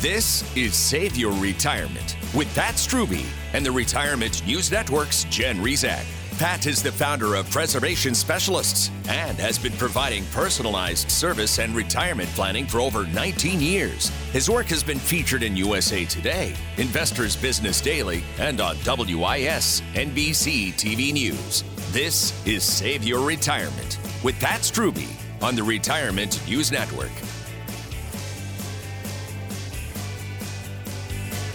[0.00, 6.06] This is Save Your Retirement with Pat Strubbe and the Retirement News Network's Jen Rizak.
[6.38, 12.30] Pat is the founder of Preservation Specialists and has been providing personalized service and retirement
[12.30, 14.08] planning for over 19 years.
[14.32, 20.72] His work has been featured in USA Today, Investors Business Daily, and on WIS NBC
[20.76, 21.62] TV News.
[21.92, 25.06] This is Save Your Retirement with Pat Strubbe
[25.42, 27.12] on the Retirement News Network.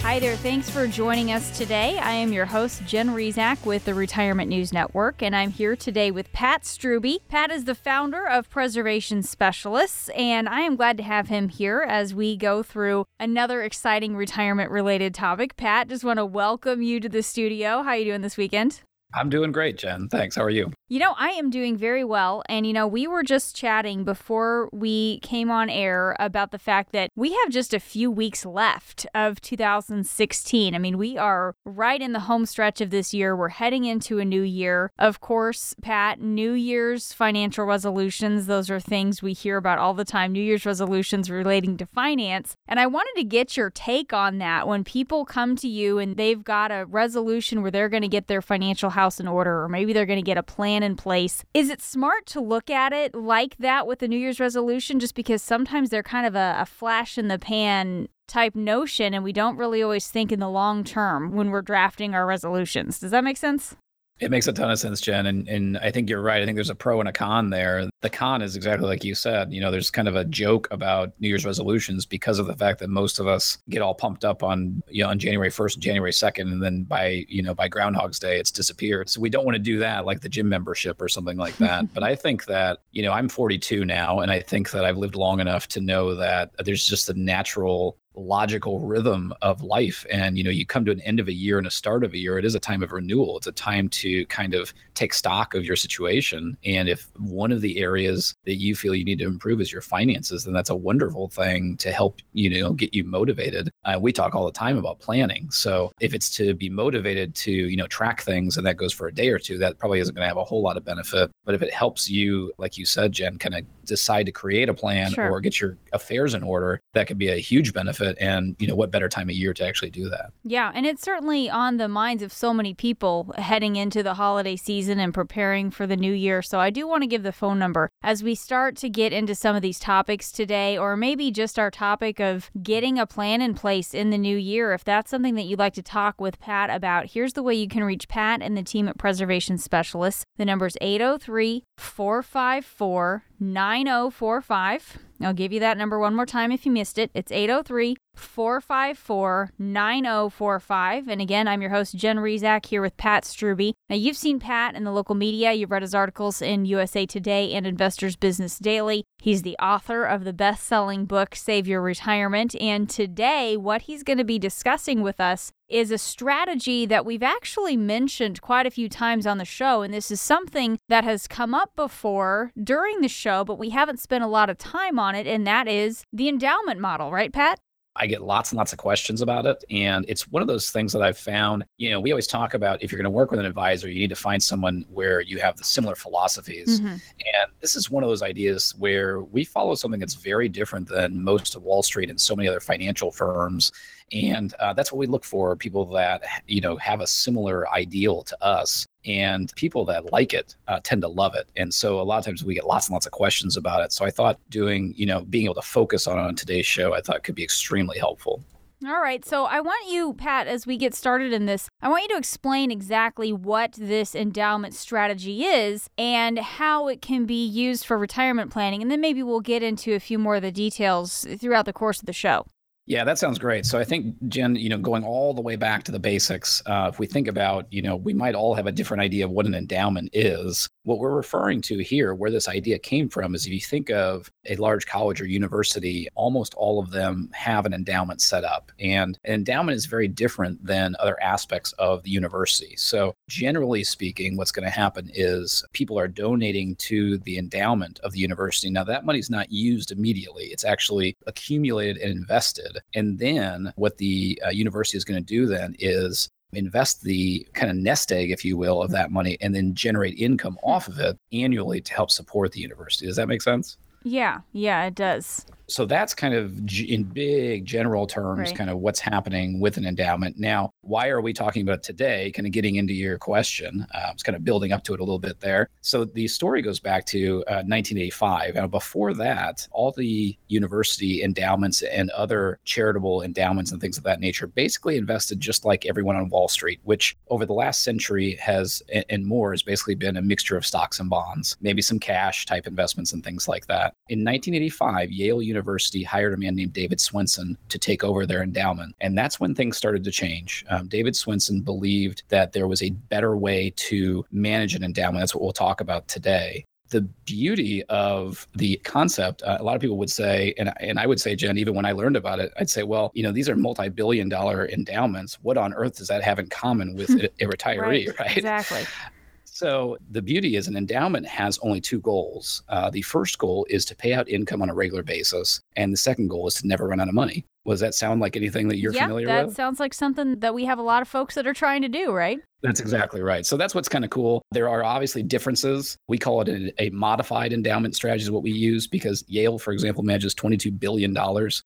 [0.06, 0.38] Hi there.
[0.38, 1.98] Thanks for joining us today.
[1.98, 6.12] I am your host, Jen Rizak with the Retirement News Network, and I'm here today
[6.12, 7.22] with Pat Strubbe.
[7.28, 11.82] Pat is the founder of Preservation Specialists, and I am glad to have him here
[11.82, 15.58] as we go through another exciting retirement related topic.
[15.58, 17.82] Pat, just want to welcome you to the studio.
[17.82, 18.84] How are you doing this weekend?
[19.16, 20.10] I'm doing great, Jen.
[20.10, 20.36] Thanks.
[20.36, 20.72] How are you?
[20.90, 22.44] You know, I am doing very well.
[22.48, 26.92] And, you know, we were just chatting before we came on air about the fact
[26.92, 30.76] that we have just a few weeks left of 2016.
[30.76, 33.36] I mean, we are right in the home stretch of this year.
[33.36, 34.92] We're heading into a new year.
[35.00, 40.06] Of course, Pat, New Year's financial resolutions, those are things we hear about all the
[40.06, 40.34] time.
[40.34, 42.58] New Year's resolutions relating to finance.
[42.68, 46.18] And I wanted to get your take on that when people come to you and
[46.18, 49.70] they've got a resolution where they're going to get their financial house in order, or
[49.70, 51.44] maybe they're going to get a plan plan in place.
[51.54, 55.14] Is it smart to look at it like that with the New Year's resolution just
[55.14, 59.32] because sometimes they're kind of a, a flash in the pan type notion and we
[59.32, 63.00] don't really always think in the long term when we're drafting our resolutions?
[63.00, 63.76] Does that make sense?
[64.22, 65.26] It makes a ton of sense, Jen.
[65.26, 66.42] And, and I think you're right.
[66.42, 67.90] I think there's a pro and a con there.
[68.02, 69.52] The con is exactly like you said.
[69.52, 72.80] You know, there's kind of a joke about New Year's resolutions because of the fact
[72.80, 75.84] that most of us get all pumped up on, you know, on January 1st, and
[75.84, 79.10] January 2nd, and then by, you know, by Groundhog's Day, it's disappeared.
[79.10, 81.94] So we don't want to do that like the gym membership or something like that.
[81.94, 85.16] but I think that, you know, I'm 42 now, and I think that I've lived
[85.16, 90.06] long enough to know that there's just a natural logical rhythm of life.
[90.12, 92.14] And you know you come to an end of a year and a start of
[92.14, 93.38] a year it is a time of renewal.
[93.38, 96.58] It's a time to kind of take stock of your situation.
[96.66, 99.82] And if one of the areas that you feel you need to improve is your
[99.82, 103.70] finances then that's a wonderful thing to help you know get you motivated.
[103.84, 105.50] Uh, we talk all the time about planning.
[105.52, 109.08] So if it's to be motivated to you know track things and that goes for
[109.08, 111.32] a day or two that probably isn't going to have a whole lot of benefit.
[111.44, 114.74] But if it helps you like you said jen kind of decide to create a
[114.74, 115.30] plan sure.
[115.30, 118.18] or get your affairs in order that could be a huge benefit.
[118.20, 120.32] And you know what better time of year to actually do that?
[120.44, 124.56] Yeah and it's certainly on the minds of so many people heading into the holiday
[124.56, 126.42] season and preparing for the new year.
[126.42, 127.90] So i do want to give the phone number.
[128.04, 131.72] As we start to get into some of these topics today or maybe just our
[131.72, 135.44] topic of getting a plan in place in the new year if that's something that
[135.44, 138.58] you'd like to talk with pat about here's the way you can reach pat and
[138.58, 140.26] the team at preservation specialists.
[140.38, 146.66] The number is 803 454 9045 I'll give you that number one more time if
[146.66, 147.12] you missed it.
[147.14, 151.08] It's 803 454 9045.
[151.08, 153.74] And again, I'm your host, Jen Rizak, here with Pat Strubbe.
[153.90, 155.54] Now, you've seen Pat in the local media.
[155.54, 159.04] You've read his articles in USA Today and Investors Business Daily.
[159.20, 162.56] He's the author of the best selling book, Save Your Retirement.
[162.60, 167.24] And today, what he's going to be discussing with us is a strategy that we've
[167.24, 169.82] actually mentioned quite a few times on the show.
[169.82, 174.00] And this is something that has come up before during the show, but we haven't
[174.00, 175.28] spent a lot of time on it.
[175.28, 177.60] And that is the endowment model, right, Pat?
[177.98, 179.64] I get lots and lots of questions about it.
[179.70, 182.84] And it's one of those things that I've found, you know, we always talk about
[182.84, 185.40] if you're going to work with an advisor, you need to find someone where you
[185.40, 186.80] have the similar philosophies.
[186.80, 186.88] Mm-hmm.
[186.88, 191.24] And this is one of those ideas where we follow something that's very different than
[191.24, 193.72] most of Wall Street and so many other financial firms
[194.12, 198.22] and uh, that's what we look for people that you know have a similar ideal
[198.24, 202.04] to us and people that like it uh, tend to love it and so a
[202.04, 204.40] lot of times we get lots and lots of questions about it so i thought
[204.50, 207.44] doing you know being able to focus on on today's show i thought could be
[207.44, 208.44] extremely helpful
[208.86, 209.26] all right.
[209.26, 212.18] So I want you, Pat, as we get started in this, I want you to
[212.18, 218.52] explain exactly what this endowment strategy is and how it can be used for retirement
[218.52, 218.84] planning.
[218.84, 222.00] And then maybe we'll get into a few more of the details throughout the course
[222.00, 222.46] of the show.
[222.88, 223.66] Yeah, that sounds great.
[223.66, 226.88] So I think, Jen, you know, going all the way back to the basics, uh,
[226.94, 229.48] if we think about, you know, we might all have a different idea of what
[229.48, 230.70] an endowment is.
[230.84, 234.30] What we're referring to here, where this idea came from, is if you think of
[234.48, 238.72] a large college or university, almost all of them have an endowment set up.
[238.80, 242.76] And an endowment is very different than other aspects of the university.
[242.78, 248.12] So, generally speaking, what's going to happen is people are donating to the endowment of
[248.12, 248.70] the university.
[248.70, 252.75] Now, that money is not used immediately, it's actually accumulated and invested.
[252.94, 257.70] And then what the uh, university is going to do then is invest the kind
[257.70, 261.00] of nest egg, if you will, of that money and then generate income off of
[261.00, 263.06] it annually to help support the university.
[263.06, 263.78] Does that make sense?
[264.04, 265.46] Yeah, yeah, it does.
[265.68, 268.56] So that's kind of in big general terms, right.
[268.56, 270.38] kind of what's happening with an endowment.
[270.38, 272.32] Now, why are we talking about it today?
[272.32, 273.86] Kind of getting into your question.
[273.94, 275.70] Uh, I was kind of building up to it a little bit there.
[275.82, 278.56] So the story goes back to uh, 1985.
[278.56, 284.20] And before that, all the university endowments and other charitable endowments and things of that
[284.20, 288.82] nature basically invested just like everyone on Wall Street, which over the last century has
[289.10, 292.68] and more has basically been a mixture of stocks and bonds, maybe some cash type
[292.68, 293.94] investments and things like that.
[294.10, 298.96] In 1985, Yale University hired a man named David Swensen to take over their endowment.
[299.02, 300.66] And that's when things started to change.
[300.70, 305.22] Um, David Swensen believed that there was a better way to manage an endowment.
[305.22, 309.82] That's what we'll talk about today the beauty of the concept, uh, a lot of
[309.82, 312.54] people would say, and, and I would say, Jen, even when I learned about it,
[312.60, 315.40] I'd say, well, you know, these are multi billion dollar endowments.
[315.42, 318.38] What on earth does that have in common with a, a retiree, right, right?
[318.38, 318.86] Exactly.
[319.56, 322.62] So the beauty is an endowment has only two goals.
[322.68, 325.98] Uh, the first goal is to pay out income on a regular basis, and the
[325.98, 327.46] second goal is to never run out of money.
[327.66, 329.56] Does that sound like anything that you're yep, familiar that with?
[329.56, 331.88] That sounds like something that we have a lot of folks that are trying to
[331.88, 332.40] do, right?
[332.64, 333.46] That's exactly right.
[333.46, 334.42] So that's what's kind of cool.
[334.52, 335.98] There are obviously differences.
[336.10, 339.72] We call it a, a, modified endowment strategy is what we use because Yale, for
[339.72, 341.16] example, manages $22 billion.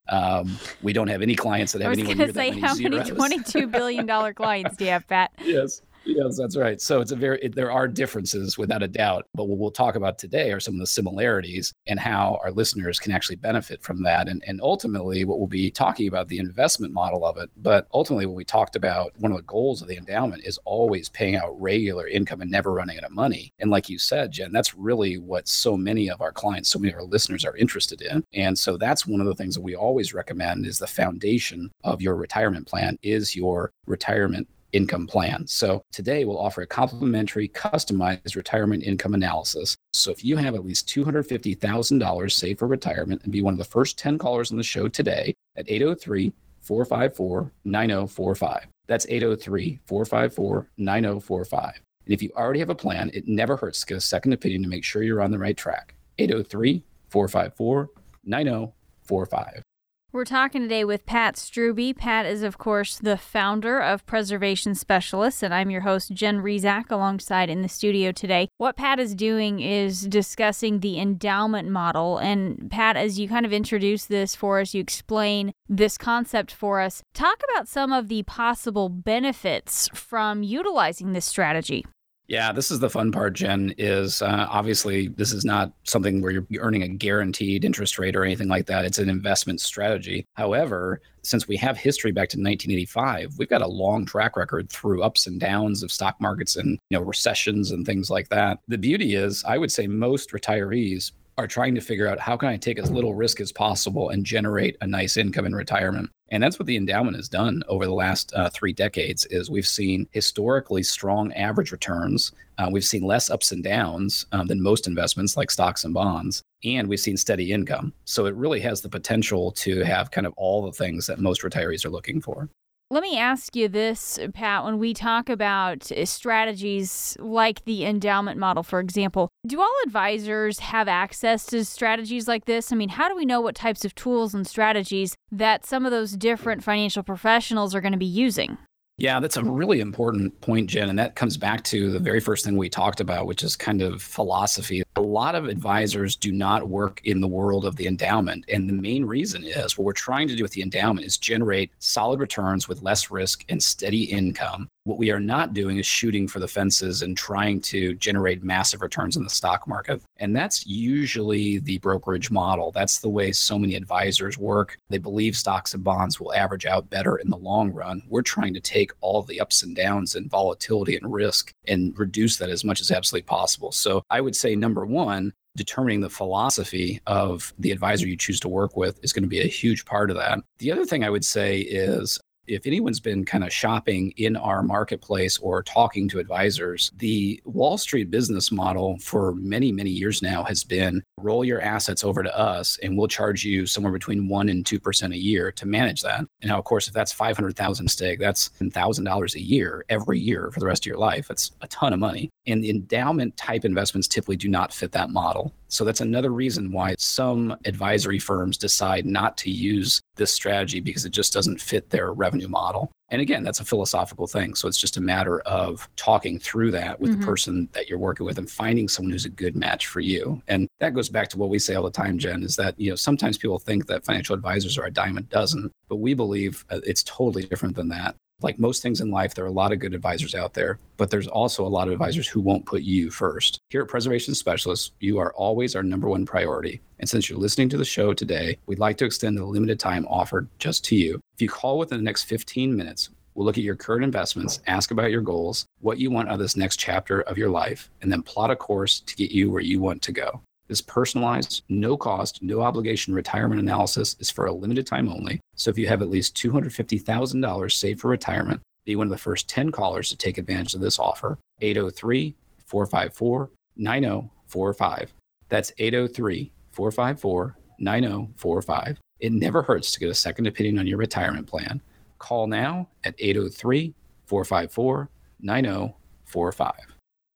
[0.10, 3.12] Um, we don't have any clients that have anyone near say, how zeros.
[3.12, 5.32] many $22 billion clients do you have, Pat?
[5.44, 5.82] yes.
[6.06, 6.82] Yes, that's right.
[6.82, 9.96] So it's a very it, there are differences without a doubt, but what we'll talk
[9.96, 14.02] about today are some of the similarities and how our listeners can actually benefit from
[14.04, 14.28] that.
[14.28, 17.50] And and ultimately, what we'll be talking about the investment model of it.
[17.58, 21.10] But ultimately, when we talked about one of the goals of the endowment is always
[21.10, 23.54] paying out regular income and never running out of money.
[23.60, 26.94] And like you said, Jen, that's really what so many of our clients, so many
[26.94, 28.24] of our listeners are interested in.
[28.34, 32.02] And so that's one of the things that we always recommend is the foundation of
[32.02, 35.48] your retirement plan is your retirement income plan.
[35.48, 39.76] So today we'll offer a complimentary customized retirement income analysis.
[39.94, 43.66] So if you have at least $250,000 saved for retirement and be one of the
[43.66, 48.68] first 10 callers on the show today at 803 454 9045.
[48.88, 51.82] That's 803 454 9045.
[52.06, 54.64] And if you already have a plan, it never hurts to get a second opinion
[54.64, 55.96] to make sure you're on the right track.
[56.18, 57.90] 803 454
[58.26, 59.64] 9045.
[60.12, 61.96] We're talking today with Pat Strubbe.
[61.96, 66.90] Pat is, of course, the founder of Preservation Specialists, and I'm your host, Jen Rizak,
[66.90, 68.50] alongside in the studio today.
[68.58, 72.18] What Pat is doing is discussing the endowment model.
[72.18, 76.82] And Pat, as you kind of introduce this for us, you explain this concept for
[76.82, 77.04] us.
[77.14, 81.86] Talk about some of the possible benefits from utilizing this strategy.
[82.30, 83.74] Yeah, this is the fun part, Jen.
[83.80, 88.24] Is uh, obviously this is not something where you're earning a guaranteed interest rate or
[88.24, 88.86] anything like that.
[88.86, 90.28] It's an investment strategy.
[90.36, 95.02] However, since we have history back to 1985, we've got a long track record through
[95.02, 98.60] ups and downs of stock markets and you know recessions and things like that.
[98.68, 102.50] The beauty is, I would say most retirees are trying to figure out how can
[102.50, 106.12] I take as little risk as possible and generate a nice income in retirement.
[106.32, 109.26] And that's what the endowment has done over the last uh, three decades.
[109.26, 112.32] Is we've seen historically strong average returns.
[112.58, 116.44] Uh, we've seen less ups and downs um, than most investments like stocks and bonds,
[116.64, 117.94] and we've seen steady income.
[118.06, 121.42] So it really has the potential to have kind of all the things that most
[121.42, 122.50] retirees are looking for.
[122.92, 124.66] Let me ask you this, Pat.
[124.66, 130.58] When we talk about uh, strategies like the endowment model, for example, do all advisors
[130.58, 132.72] have access to strategies like this?
[132.72, 135.92] I mean, how do we know what types of tools and strategies that some of
[135.92, 138.58] those different financial professionals are going to be using?
[139.00, 140.90] Yeah, that's a really important point, Jen.
[140.90, 143.82] And that comes back to the very first thing we talked about, which is kind
[143.82, 144.84] of philosophy.
[144.98, 148.44] A lot of advisors do not work in the world of the endowment.
[148.50, 151.72] And the main reason is what we're trying to do with the endowment is generate
[151.80, 156.28] solid returns with less risk and steady income what we are not doing is shooting
[156.28, 160.02] for the fences and trying to generate massive returns in the stock market.
[160.18, 162.72] And that's usually the brokerage model.
[162.72, 164.78] That's the way so many advisors work.
[164.90, 168.02] They believe stocks and bonds will average out better in the long run.
[168.08, 172.38] We're trying to take all the ups and downs and volatility and risk and reduce
[172.38, 173.72] that as much as absolutely possible.
[173.72, 178.48] So I would say number one, determining the philosophy of the advisor you choose to
[178.48, 180.40] work with is going to be a huge part of that.
[180.60, 182.20] The other thing I would say is
[182.50, 187.78] if anyone's been kind of shopping in our marketplace or talking to advisors, the Wall
[187.78, 192.38] Street business model for many, many years now has been roll your assets over to
[192.38, 196.20] us and we'll charge you somewhere between 1 and 2% a year to manage that.
[196.20, 200.60] And now, of course, if that's 500,000 stake, that's $1,000 a year every year for
[200.60, 201.28] the rest of your life.
[201.28, 202.30] That's a ton of money.
[202.48, 205.54] And the endowment type investments typically do not fit that model.
[205.70, 211.06] So that's another reason why some advisory firms decide not to use this strategy because
[211.06, 212.92] it just doesn't fit their revenue model.
[213.12, 214.54] And again, that's a philosophical thing.
[214.56, 217.22] So it's just a matter of talking through that with mm-hmm.
[217.22, 220.42] the person that you're working with and finding someone who's a good match for you.
[220.48, 222.90] And that goes back to what we say all the time, Jen, is that, you
[222.90, 226.66] know, sometimes people think that financial advisors are a dime a dozen, but we believe
[226.70, 229.72] uh, it's totally different than that like most things in life, there are a lot
[229.72, 232.84] of good advisors out there, but there's also a lot of advisors who won't put
[232.84, 233.60] you first.
[233.70, 236.82] Here at Preservation Specialists, you are always our number one priority.
[237.00, 240.06] And since you're listening to the show today, we'd like to extend the limited time
[240.08, 241.20] offered just to you.
[241.36, 244.92] If you call within the next 15 minutes, we'll look at your current investments, ask
[244.92, 248.12] about your goals, what you want out of this next chapter of your life, and
[248.12, 250.42] then plot a course to get you where you want to go.
[250.70, 255.42] This personalized, no cost, no obligation retirement analysis is for a limited time only.
[255.56, 259.50] So if you have at least $250,000 saved for retirement, be one of the first
[259.50, 261.40] 10 callers to take advantage of this offer.
[261.62, 262.36] 803
[262.68, 265.14] 454 9045.
[265.50, 269.00] That's 803 454 9045.
[269.20, 271.82] It never hurts to get a second opinion on your retirement plan.
[272.20, 273.96] Call now at 803
[274.28, 275.10] 454
[275.42, 276.74] 9045.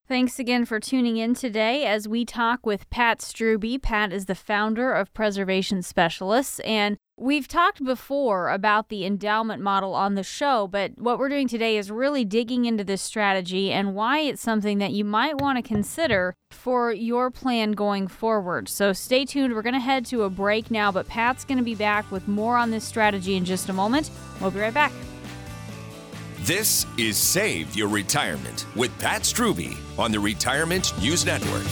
[0.06, 3.80] Thanks again for tuning in today as we talk with Pat Strubbe.
[3.80, 9.94] Pat is the founder of Preservation Specialists, and we've talked before about the endowment model
[9.94, 13.94] on the show, but what we're doing today is really digging into this strategy and
[13.94, 18.68] why it's something that you might want to consider for your plan going forward.
[18.68, 19.54] So stay tuned.
[19.54, 22.28] We're going to head to a break now, but Pat's going to be back with
[22.28, 24.10] more on this strategy in just a moment.
[24.38, 24.92] We'll be right back.
[26.44, 31.62] This is Save Your Retirement with Pat Strubbe on the Retirement News Network.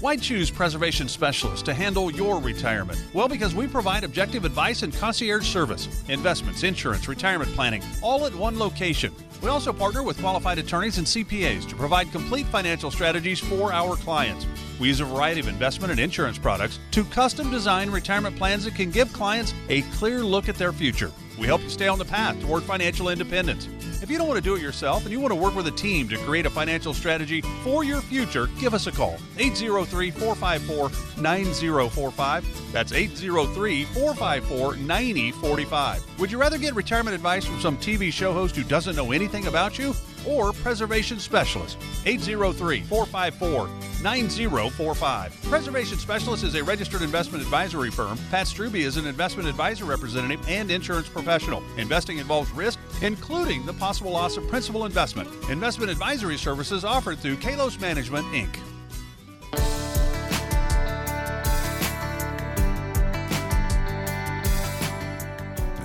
[0.00, 3.00] Why choose Preservation Specialists to handle your retirement?
[3.14, 8.34] Well, because we provide objective advice and concierge service, investments, insurance, retirement planning, all at
[8.34, 9.14] one location.
[9.40, 13.94] We also partner with qualified attorneys and CPAs to provide complete financial strategies for our
[13.94, 14.44] clients.
[14.82, 18.74] We use a variety of investment and insurance products to custom design retirement plans that
[18.74, 21.12] can give clients a clear look at their future.
[21.38, 23.68] We help you stay on the path toward financial independence.
[24.02, 25.70] If you don't want to do it yourself and you want to work with a
[25.70, 29.16] team to create a financial strategy for your future, give us a call.
[29.38, 32.72] 803 454 9045.
[32.72, 36.18] That's 803 454 9045.
[36.18, 39.46] Would you rather get retirement advice from some TV show host who doesn't know anything
[39.46, 39.94] about you?
[40.26, 41.78] Or preservation specialist?
[42.04, 43.68] 803 454
[44.02, 45.42] 9045.
[45.44, 48.18] Preservation Specialist is a registered investment advisory firm.
[48.30, 51.62] Pat Strubbe is an investment advisor representative and insurance professional.
[51.76, 55.28] Investing involves risk, including the possible loss of principal investment.
[55.50, 58.58] Investment advisory services offered through Kalos Management, Inc.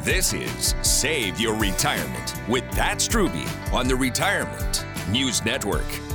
[0.05, 6.06] This is Save Your Retirement with Pat Strubbe on the Retirement News Network.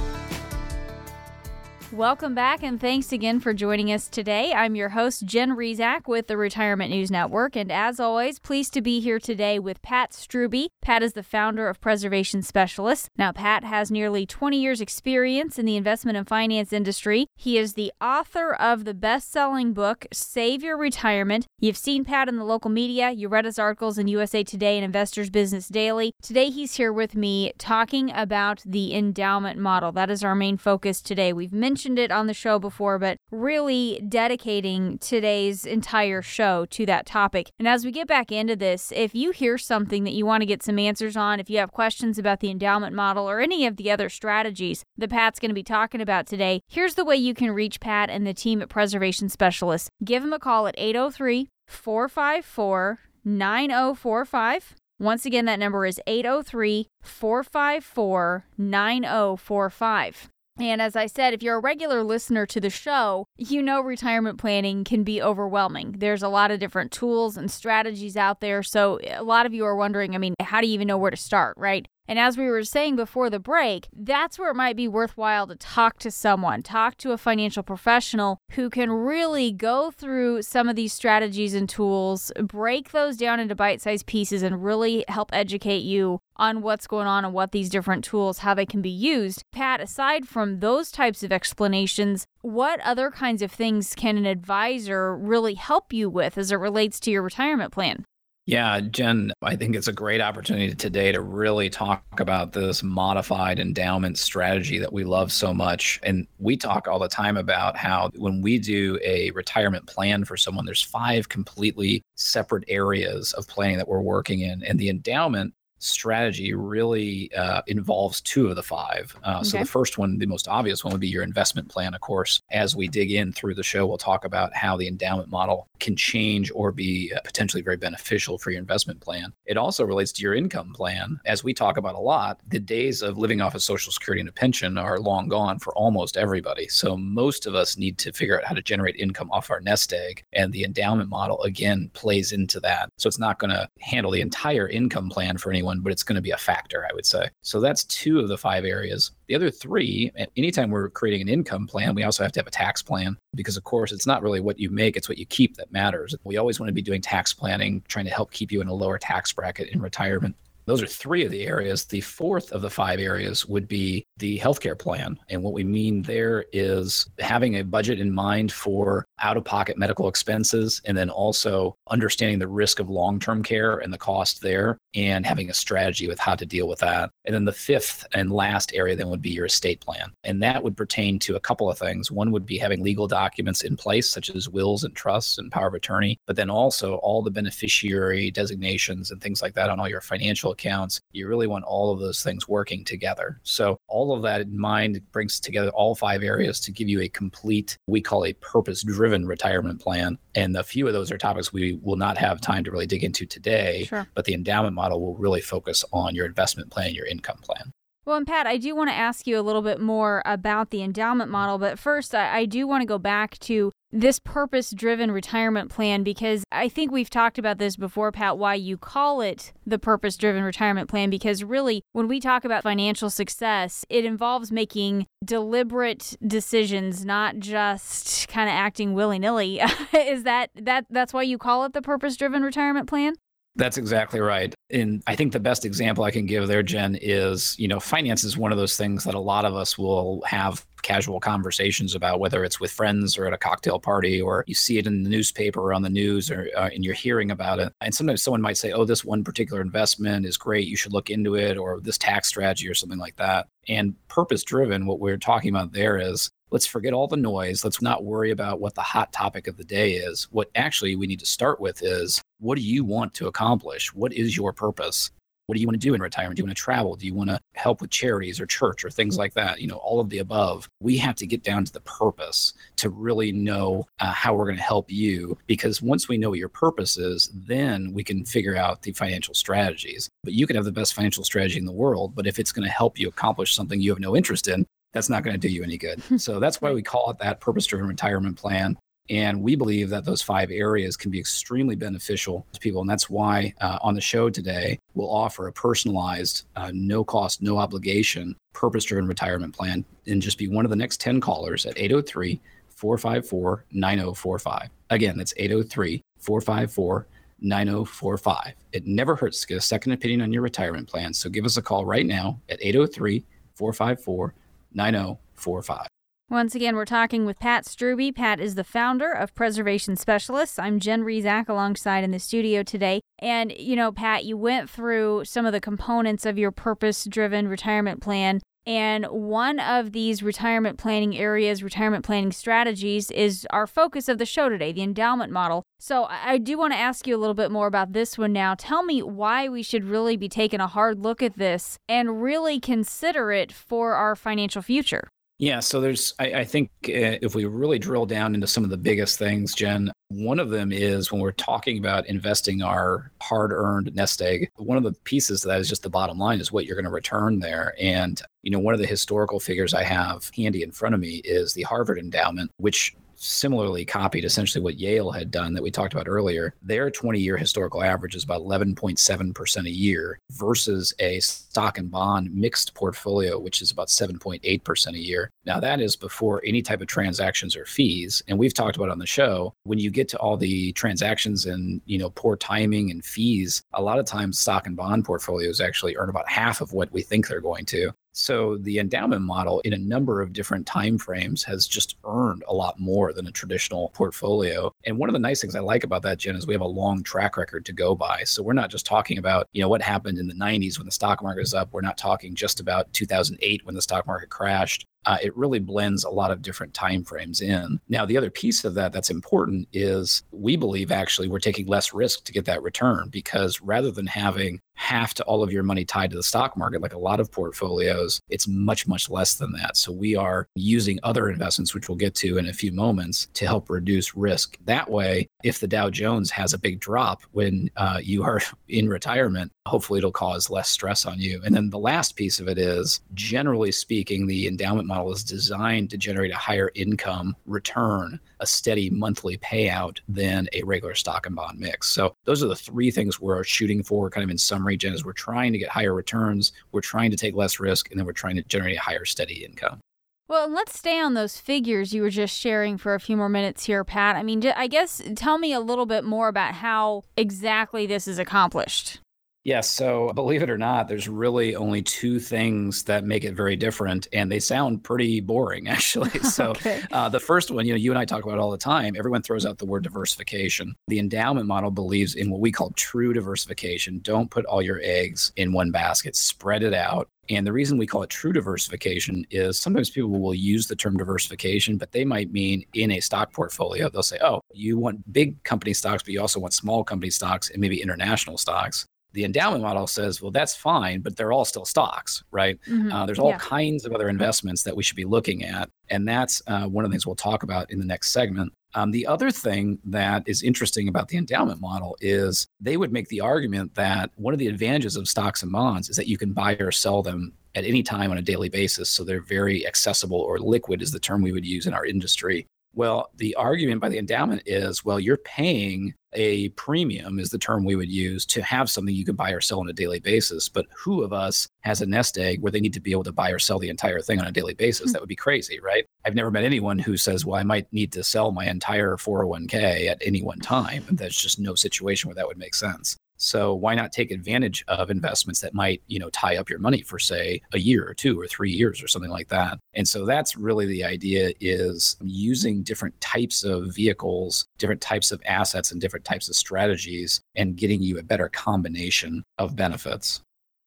[1.92, 4.54] Welcome back, and thanks again for joining us today.
[4.54, 8.80] I'm your host, Jen Rizak with the Retirement News Network, and as always, pleased to
[8.80, 10.68] be here today with Pat Strubbe.
[10.80, 13.10] Pat is the founder of Preservation Specialists.
[13.18, 17.26] Now, Pat has nearly 20 years' experience in the investment and finance industry.
[17.36, 21.46] He is the author of the best selling book, Save Your Retirement.
[21.60, 24.84] You've seen Pat in the local media, you read his articles in USA Today and
[24.86, 26.14] Investors Business Daily.
[26.22, 29.92] Today, he's here with me talking about the endowment model.
[29.92, 31.34] That is our main focus today.
[31.34, 36.86] We've mentioned mentioned it on the show before, but really dedicating today's entire show to
[36.86, 37.50] that topic.
[37.58, 40.46] And as we get back into this, if you hear something that you want to
[40.46, 43.78] get some answers on, if you have questions about the endowment model or any of
[43.78, 47.34] the other strategies that Pat's going to be talking about today, here's the way you
[47.34, 49.90] can reach Pat and the team at Preservation Specialists.
[50.04, 54.76] Give them a call at 803 454 9045.
[55.00, 60.28] Once again, that number is 803 454 9045.
[60.58, 64.38] And as I said, if you're a regular listener to the show, you know retirement
[64.38, 65.96] planning can be overwhelming.
[65.98, 68.62] There's a lot of different tools and strategies out there.
[68.62, 71.10] So a lot of you are wondering, I mean, how do you even know where
[71.10, 71.86] to start, right?
[72.08, 75.56] And as we were saying before the break, that's where it might be worthwhile to
[75.56, 80.76] talk to someone, talk to a financial professional who can really go through some of
[80.76, 85.84] these strategies and tools, break those down into bite sized pieces, and really help educate
[85.84, 89.42] you on what's going on and what these different tools, how they can be used.
[89.52, 95.16] Pat, aside from those types of explanations, what other kinds of things can an advisor
[95.16, 98.04] really help you with as it relates to your retirement plan?
[98.44, 103.60] Yeah, Jen, I think it's a great opportunity today to really talk about this modified
[103.60, 106.00] endowment strategy that we love so much.
[106.02, 110.36] And we talk all the time about how when we do a retirement plan for
[110.36, 114.64] someone, there's five completely separate areas of planning that we're working in.
[114.64, 119.14] And the endowment strategy really uh, involves two of the five.
[119.24, 119.48] Uh, okay.
[119.48, 121.94] So the first one, the most obvious one, would be your investment plan.
[121.94, 125.30] Of course, as we dig in through the show, we'll talk about how the endowment
[125.30, 129.32] model can change or be uh, potentially very beneficial for your investment plan.
[129.46, 131.18] It also relates to your income plan.
[131.26, 134.28] As we talk about a lot, the days of living off of Social Security and
[134.28, 136.68] a pension are long gone for almost everybody.
[136.68, 139.92] So most of us need to figure out how to generate income off our nest
[139.92, 140.24] egg.
[140.32, 142.90] And the endowment model, again, plays into that.
[142.98, 146.16] So it's not going to handle the entire income plan for anyone, but it's going
[146.16, 147.28] to be a factor, I would say.
[147.42, 149.12] So that's two of the five areas.
[149.28, 152.50] The other three, anytime we're creating an income plan, we also have to have a
[152.50, 155.56] tax plan because, of course, it's not really what you make, it's what you keep
[155.56, 156.14] that matters.
[156.24, 158.74] We always want to be doing tax planning, trying to help keep you in a
[158.74, 160.36] lower tax bracket in retirement.
[160.64, 161.84] Those are three of the areas.
[161.84, 165.18] The fourth of the five areas would be the healthcare plan.
[165.28, 169.76] And what we mean there is having a budget in mind for out of pocket
[169.76, 174.40] medical expenses and then also understanding the risk of long term care and the cost
[174.40, 177.10] there and having a strategy with how to deal with that.
[177.24, 180.12] And then the fifth and last area then would be your estate plan.
[180.24, 182.10] And that would pertain to a couple of things.
[182.10, 185.68] One would be having legal documents in place, such as wills and trusts and power
[185.68, 189.88] of attorney, but then also all the beneficiary designations and things like that on all
[189.88, 191.00] your financial accounts.
[191.12, 193.40] You really want all of those things working together.
[193.42, 197.08] So, all of that in mind brings together all five areas to give you a
[197.08, 200.18] complete, we call a purpose driven retirement plan.
[200.34, 203.04] And a few of those are topics we will not have time to really dig
[203.04, 204.06] into today, sure.
[204.14, 207.72] but the endowment model will really focus on your investment plan, your income plan.
[208.04, 210.82] Well, and Pat, I do want to ask you a little bit more about the
[210.82, 215.10] endowment model, but first, I, I do want to go back to this purpose driven
[215.10, 219.52] retirement plan because I think we've talked about this before, Pat, why you call it
[219.66, 221.10] the purpose driven retirement plan.
[221.10, 228.28] Because really, when we talk about financial success, it involves making deliberate decisions, not just
[228.28, 229.60] kind of acting willy nilly.
[229.92, 233.14] Is that, that that's why you call it the purpose driven retirement plan?
[233.54, 234.54] That's exactly right.
[234.70, 238.24] And I think the best example I can give there, Jen, is you know, finance
[238.24, 242.18] is one of those things that a lot of us will have casual conversations about,
[242.18, 245.10] whether it's with friends or at a cocktail party, or you see it in the
[245.10, 247.72] newspaper or on the news, or uh, and you're hearing about it.
[247.82, 250.66] And sometimes someone might say, "Oh, this one particular investment is great.
[250.66, 253.48] You should look into it," or this tax strategy or something like that.
[253.68, 257.64] And purpose driven, what we're talking about there is let's forget all the noise.
[257.64, 260.28] Let's not worry about what the hot topic of the day is.
[260.30, 263.94] What actually we need to start with is what do you want to accomplish?
[263.94, 265.12] What is your purpose?
[265.46, 266.36] What do you want to do in retirement?
[266.36, 266.96] Do you want to travel?
[266.96, 269.60] Do you want to help with charities or church or things like that?
[269.60, 270.68] You know, all of the above.
[270.80, 274.56] We have to get down to the purpose to really know uh, how we're going
[274.56, 275.38] to help you.
[275.46, 279.34] Because once we know what your purpose is, then we can figure out the financial
[279.34, 280.08] strategies.
[280.24, 282.66] But you can have the best financial strategy in the world, but if it's going
[282.66, 285.52] to help you accomplish something you have no interest in, that's not going to do
[285.52, 286.02] you any good.
[286.20, 288.76] so that's why we call it that purpose driven retirement plan.
[289.12, 292.80] And we believe that those five areas can be extremely beneficial to people.
[292.80, 297.42] And that's why uh, on the show today, we'll offer a personalized, uh, no cost,
[297.42, 301.66] no obligation, purpose driven retirement plan and just be one of the next 10 callers
[301.66, 304.70] at 803 454 9045.
[304.88, 307.06] Again, that's 803 454
[307.42, 308.54] 9045.
[308.72, 311.12] It never hurts to get a second opinion on your retirement plan.
[311.12, 314.34] So give us a call right now at 803 454
[314.72, 315.91] 9045.
[316.32, 318.10] Once again, we're talking with Pat Strubbe.
[318.16, 320.58] Pat is the founder of Preservation Specialists.
[320.58, 323.02] I'm Jen Rizak alongside in the studio today.
[323.18, 327.48] And, you know, Pat, you went through some of the components of your purpose driven
[327.48, 328.40] retirement plan.
[328.64, 334.24] And one of these retirement planning areas, retirement planning strategies, is our focus of the
[334.24, 335.64] show today, the endowment model.
[335.80, 338.54] So I do want to ask you a little bit more about this one now.
[338.54, 342.58] Tell me why we should really be taking a hard look at this and really
[342.58, 345.10] consider it for our financial future.
[345.38, 348.70] Yeah, so there's, I, I think uh, if we really drill down into some of
[348.70, 353.50] the biggest things, Jen, one of them is when we're talking about investing our hard
[353.50, 356.52] earned nest egg, one of the pieces of that is just the bottom line is
[356.52, 357.74] what you're going to return there.
[357.80, 361.22] And, you know, one of the historical figures I have handy in front of me
[361.24, 365.94] is the Harvard endowment, which similarly copied essentially what Yale had done that we talked
[365.94, 366.54] about earlier.
[366.62, 372.34] Their 20 year historical average is about 11.7% a year versus a stock and bond
[372.34, 375.30] mixed portfolio, which is about 7.8% a year.
[375.44, 378.22] Now, that is before any type of transactions or fees.
[378.28, 381.80] And we've talked about on the show when you get to all the transactions and,
[381.86, 385.96] you know, poor timing and fees, a lot of times stock and bond portfolios actually
[385.96, 387.92] earn about half of what we think they're going to.
[388.12, 392.54] So the endowment model in a number of different time frames has just earned a
[392.54, 394.72] lot more than a traditional portfolio.
[394.84, 396.66] And one of the nice things I like about that, Jen, is we have a
[396.66, 398.24] long track record to go by.
[398.24, 400.92] So we're not just talking about, you know, what happened in the 90s when the
[400.92, 401.72] stock market was up.
[401.72, 404.86] We're not talking just about 2008 when the stock market crashed.
[405.06, 407.80] Uh, it really blends a lot of different time frames in.
[407.88, 411.92] Now, the other piece of that that's important is we believe actually we're taking less
[411.92, 415.84] risk to get that return because rather than having half to all of your money
[415.84, 419.52] tied to the stock market, like a lot of portfolios, it's much, much less than
[419.52, 419.76] that.
[419.76, 423.46] So we are using other investments, which we'll get to in a few moments, to
[423.46, 424.58] help reduce risk.
[424.64, 428.88] That way, if the Dow Jones has a big drop when uh, you are in
[428.88, 431.40] retirement, hopefully it'll cause less stress on you.
[431.44, 435.90] And then the last piece of it is generally speaking, the endowment model is designed
[435.90, 441.36] to generate a higher income return, a steady monthly payout than a regular stock and
[441.36, 441.88] bond mix.
[441.88, 445.04] So those are the three things we're shooting for, kind of in summary, Jen, is
[445.04, 448.12] we're trying to get higher returns, we're trying to take less risk, and then we're
[448.12, 449.80] trying to generate a higher steady income.
[450.28, 453.64] Well, let's stay on those figures you were just sharing for a few more minutes
[453.64, 454.16] here, Pat.
[454.16, 458.18] I mean, I guess tell me a little bit more about how exactly this is
[458.18, 458.98] accomplished.
[459.44, 459.68] Yes.
[459.68, 464.06] So, believe it or not, there's really only two things that make it very different,
[464.12, 466.10] and they sound pretty boring, actually.
[466.32, 466.82] So, okay.
[466.92, 468.94] uh, the first one, you know, you and I talk about all the time.
[468.96, 470.74] Everyone throws out the word diversification.
[470.88, 473.98] The endowment model believes in what we call true diversification.
[474.02, 477.08] Don't put all your eggs in one basket, spread it out.
[477.28, 480.96] And the reason we call it true diversification is sometimes people will use the term
[480.96, 483.90] diversification, but they might mean in a stock portfolio.
[483.90, 487.50] They'll say, oh, you want big company stocks, but you also want small company stocks
[487.50, 491.64] and maybe international stocks the endowment model says, well, that's fine, but they're all still
[491.64, 492.58] stocks, right?
[492.68, 492.92] Mm-hmm.
[492.92, 493.38] Uh, there's all yeah.
[493.38, 495.68] kinds of other investments that we should be looking at.
[495.90, 498.52] And that's uh, one of the things we'll talk about in the next segment.
[498.74, 503.08] Um, the other thing that is interesting about the endowment model is they would make
[503.08, 506.32] the argument that one of the advantages of stocks and bonds is that you can
[506.32, 508.88] buy or sell them at any time on a daily basis.
[508.88, 512.46] So they're very accessible or liquid, is the term we would use in our industry.
[512.74, 517.64] Well, the argument by the endowment is well, you're paying a premium, is the term
[517.64, 520.48] we would use, to have something you can buy or sell on a daily basis.
[520.48, 523.12] But who of us has a nest egg where they need to be able to
[523.12, 524.86] buy or sell the entire thing on a daily basis?
[524.86, 524.92] Mm-hmm.
[524.92, 525.84] That would be crazy, right?
[526.04, 529.88] I've never met anyone who says, well, I might need to sell my entire 401k
[529.88, 530.84] at any one time.
[530.90, 532.96] There's just no situation where that would make sense.
[533.22, 536.82] So why not take advantage of investments that might, you know, tie up your money
[536.82, 539.58] for say a year or two or 3 years or something like that.
[539.74, 545.22] And so that's really the idea is using different types of vehicles, different types of
[545.24, 550.20] assets and different types of strategies and getting you a better combination of benefits.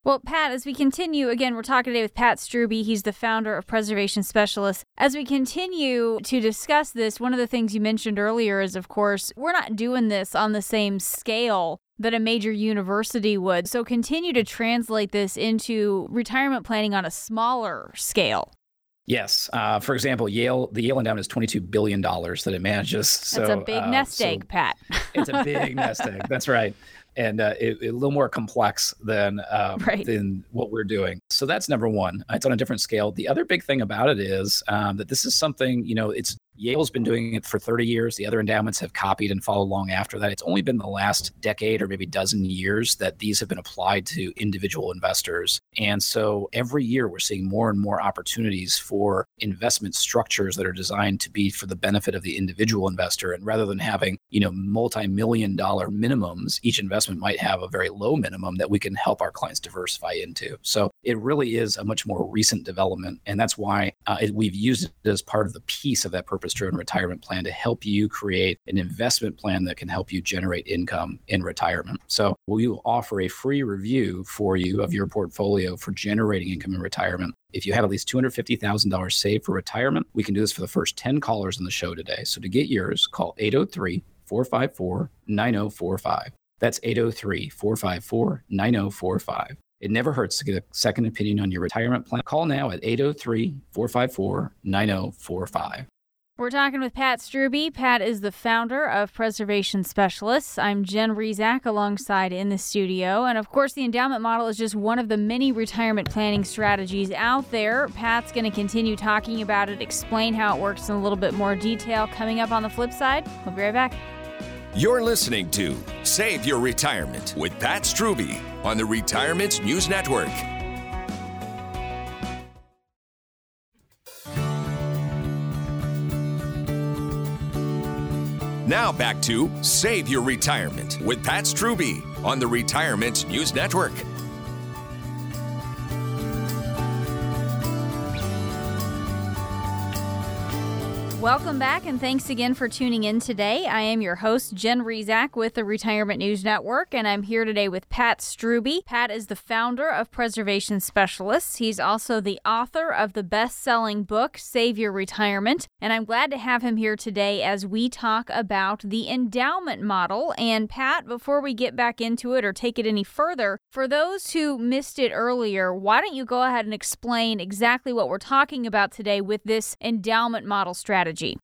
[0.05, 2.83] Well, Pat, as we continue, again, we're talking today with Pat Strubbe.
[2.83, 4.83] He's the founder of Preservation Specialists.
[4.99, 8.87] As we continue to discuss this, one of the things you mentioned earlier is, of
[8.87, 13.67] course, we're not doing this on the same scale that a major university would.
[13.67, 18.53] So continue to translate this into retirement planning on a smaller scale.
[19.07, 19.49] Yes.
[19.53, 23.07] Uh, for example, Yale, the Yale endowment is $22 billion that it manages.
[23.07, 24.77] So, That's a big uh, nest egg, so Pat.
[25.13, 26.23] it's a big nest egg.
[26.27, 26.75] That's right
[27.17, 30.05] and uh, it, it, a little more complex than um, right.
[30.05, 31.19] than what we're doing.
[31.29, 32.23] So that's number one.
[32.29, 33.11] It's on a different scale.
[33.11, 36.37] The other big thing about it is um, that this is something you know it's
[36.57, 38.15] Yale's been doing it for 30 years.
[38.15, 40.31] The other endowments have copied and followed along after that.
[40.31, 44.05] It's only been the last decade or maybe dozen years that these have been applied
[44.07, 45.59] to individual investors.
[45.77, 50.71] And so every year we're seeing more and more opportunities for investment structures that are
[50.71, 53.33] designed to be for the benefit of the individual investor.
[53.33, 57.89] And rather than having, you know, multi-million dollar minimums, each investment might have a very
[57.89, 60.57] low minimum that we can help our clients diversify into.
[60.61, 63.19] So it really is a much more recent development.
[63.25, 66.25] And that's why uh, it, we've used it as part of the piece of that
[66.25, 70.11] purpose purpose driven retirement plan to help you create an investment plan that can help
[70.11, 71.99] you generate income in retirement.
[72.05, 76.75] So, we will offer a free review for you of your portfolio for generating income
[76.75, 77.33] in retirement.
[77.51, 80.67] If you have at least $250,000 saved for retirement, we can do this for the
[80.67, 82.23] first 10 callers on the show today.
[82.25, 86.31] So, to get yours, call 803 454 9045.
[86.59, 89.57] That's 803 454 9045.
[89.81, 92.21] It never hurts to get a second opinion on your retirement plan.
[92.25, 95.85] Call now at 803 454 9045.
[96.37, 97.73] We're talking with Pat Strubbe.
[97.73, 100.57] Pat is the founder of Preservation Specialists.
[100.57, 103.23] I'm Jen Rizak alongside in the studio.
[103.23, 107.09] And of course, the endowment model is just one of the many retirement planning strategies
[107.13, 107.87] out there.
[107.95, 111.33] Pat's going to continue talking about it, explain how it works in a little bit
[111.33, 113.25] more detail coming up on the flip side.
[113.45, 113.93] We'll be right back.
[114.75, 120.54] You're listening to Save Your Retirement with Pat Strubbe on the Retirement News Network.
[128.67, 133.91] Now back to Save Your Retirement with Pat Strubbe on the Retirement News Network.
[141.25, 143.65] Welcome back, and thanks again for tuning in today.
[143.65, 147.67] I am your host, Jen Rizak with the Retirement News Network, and I'm here today
[147.67, 148.85] with Pat Strubbe.
[148.85, 151.55] Pat is the founder of Preservation Specialists.
[151.55, 156.29] He's also the author of the best selling book, Save Your Retirement, and I'm glad
[156.29, 160.31] to have him here today as we talk about the endowment model.
[160.37, 164.29] And Pat, before we get back into it or take it any further, for those
[164.33, 168.67] who missed it earlier, why don't you go ahead and explain exactly what we're talking
[168.67, 171.14] about today with this endowment model strategy?
[171.15, 171.37] Strategy?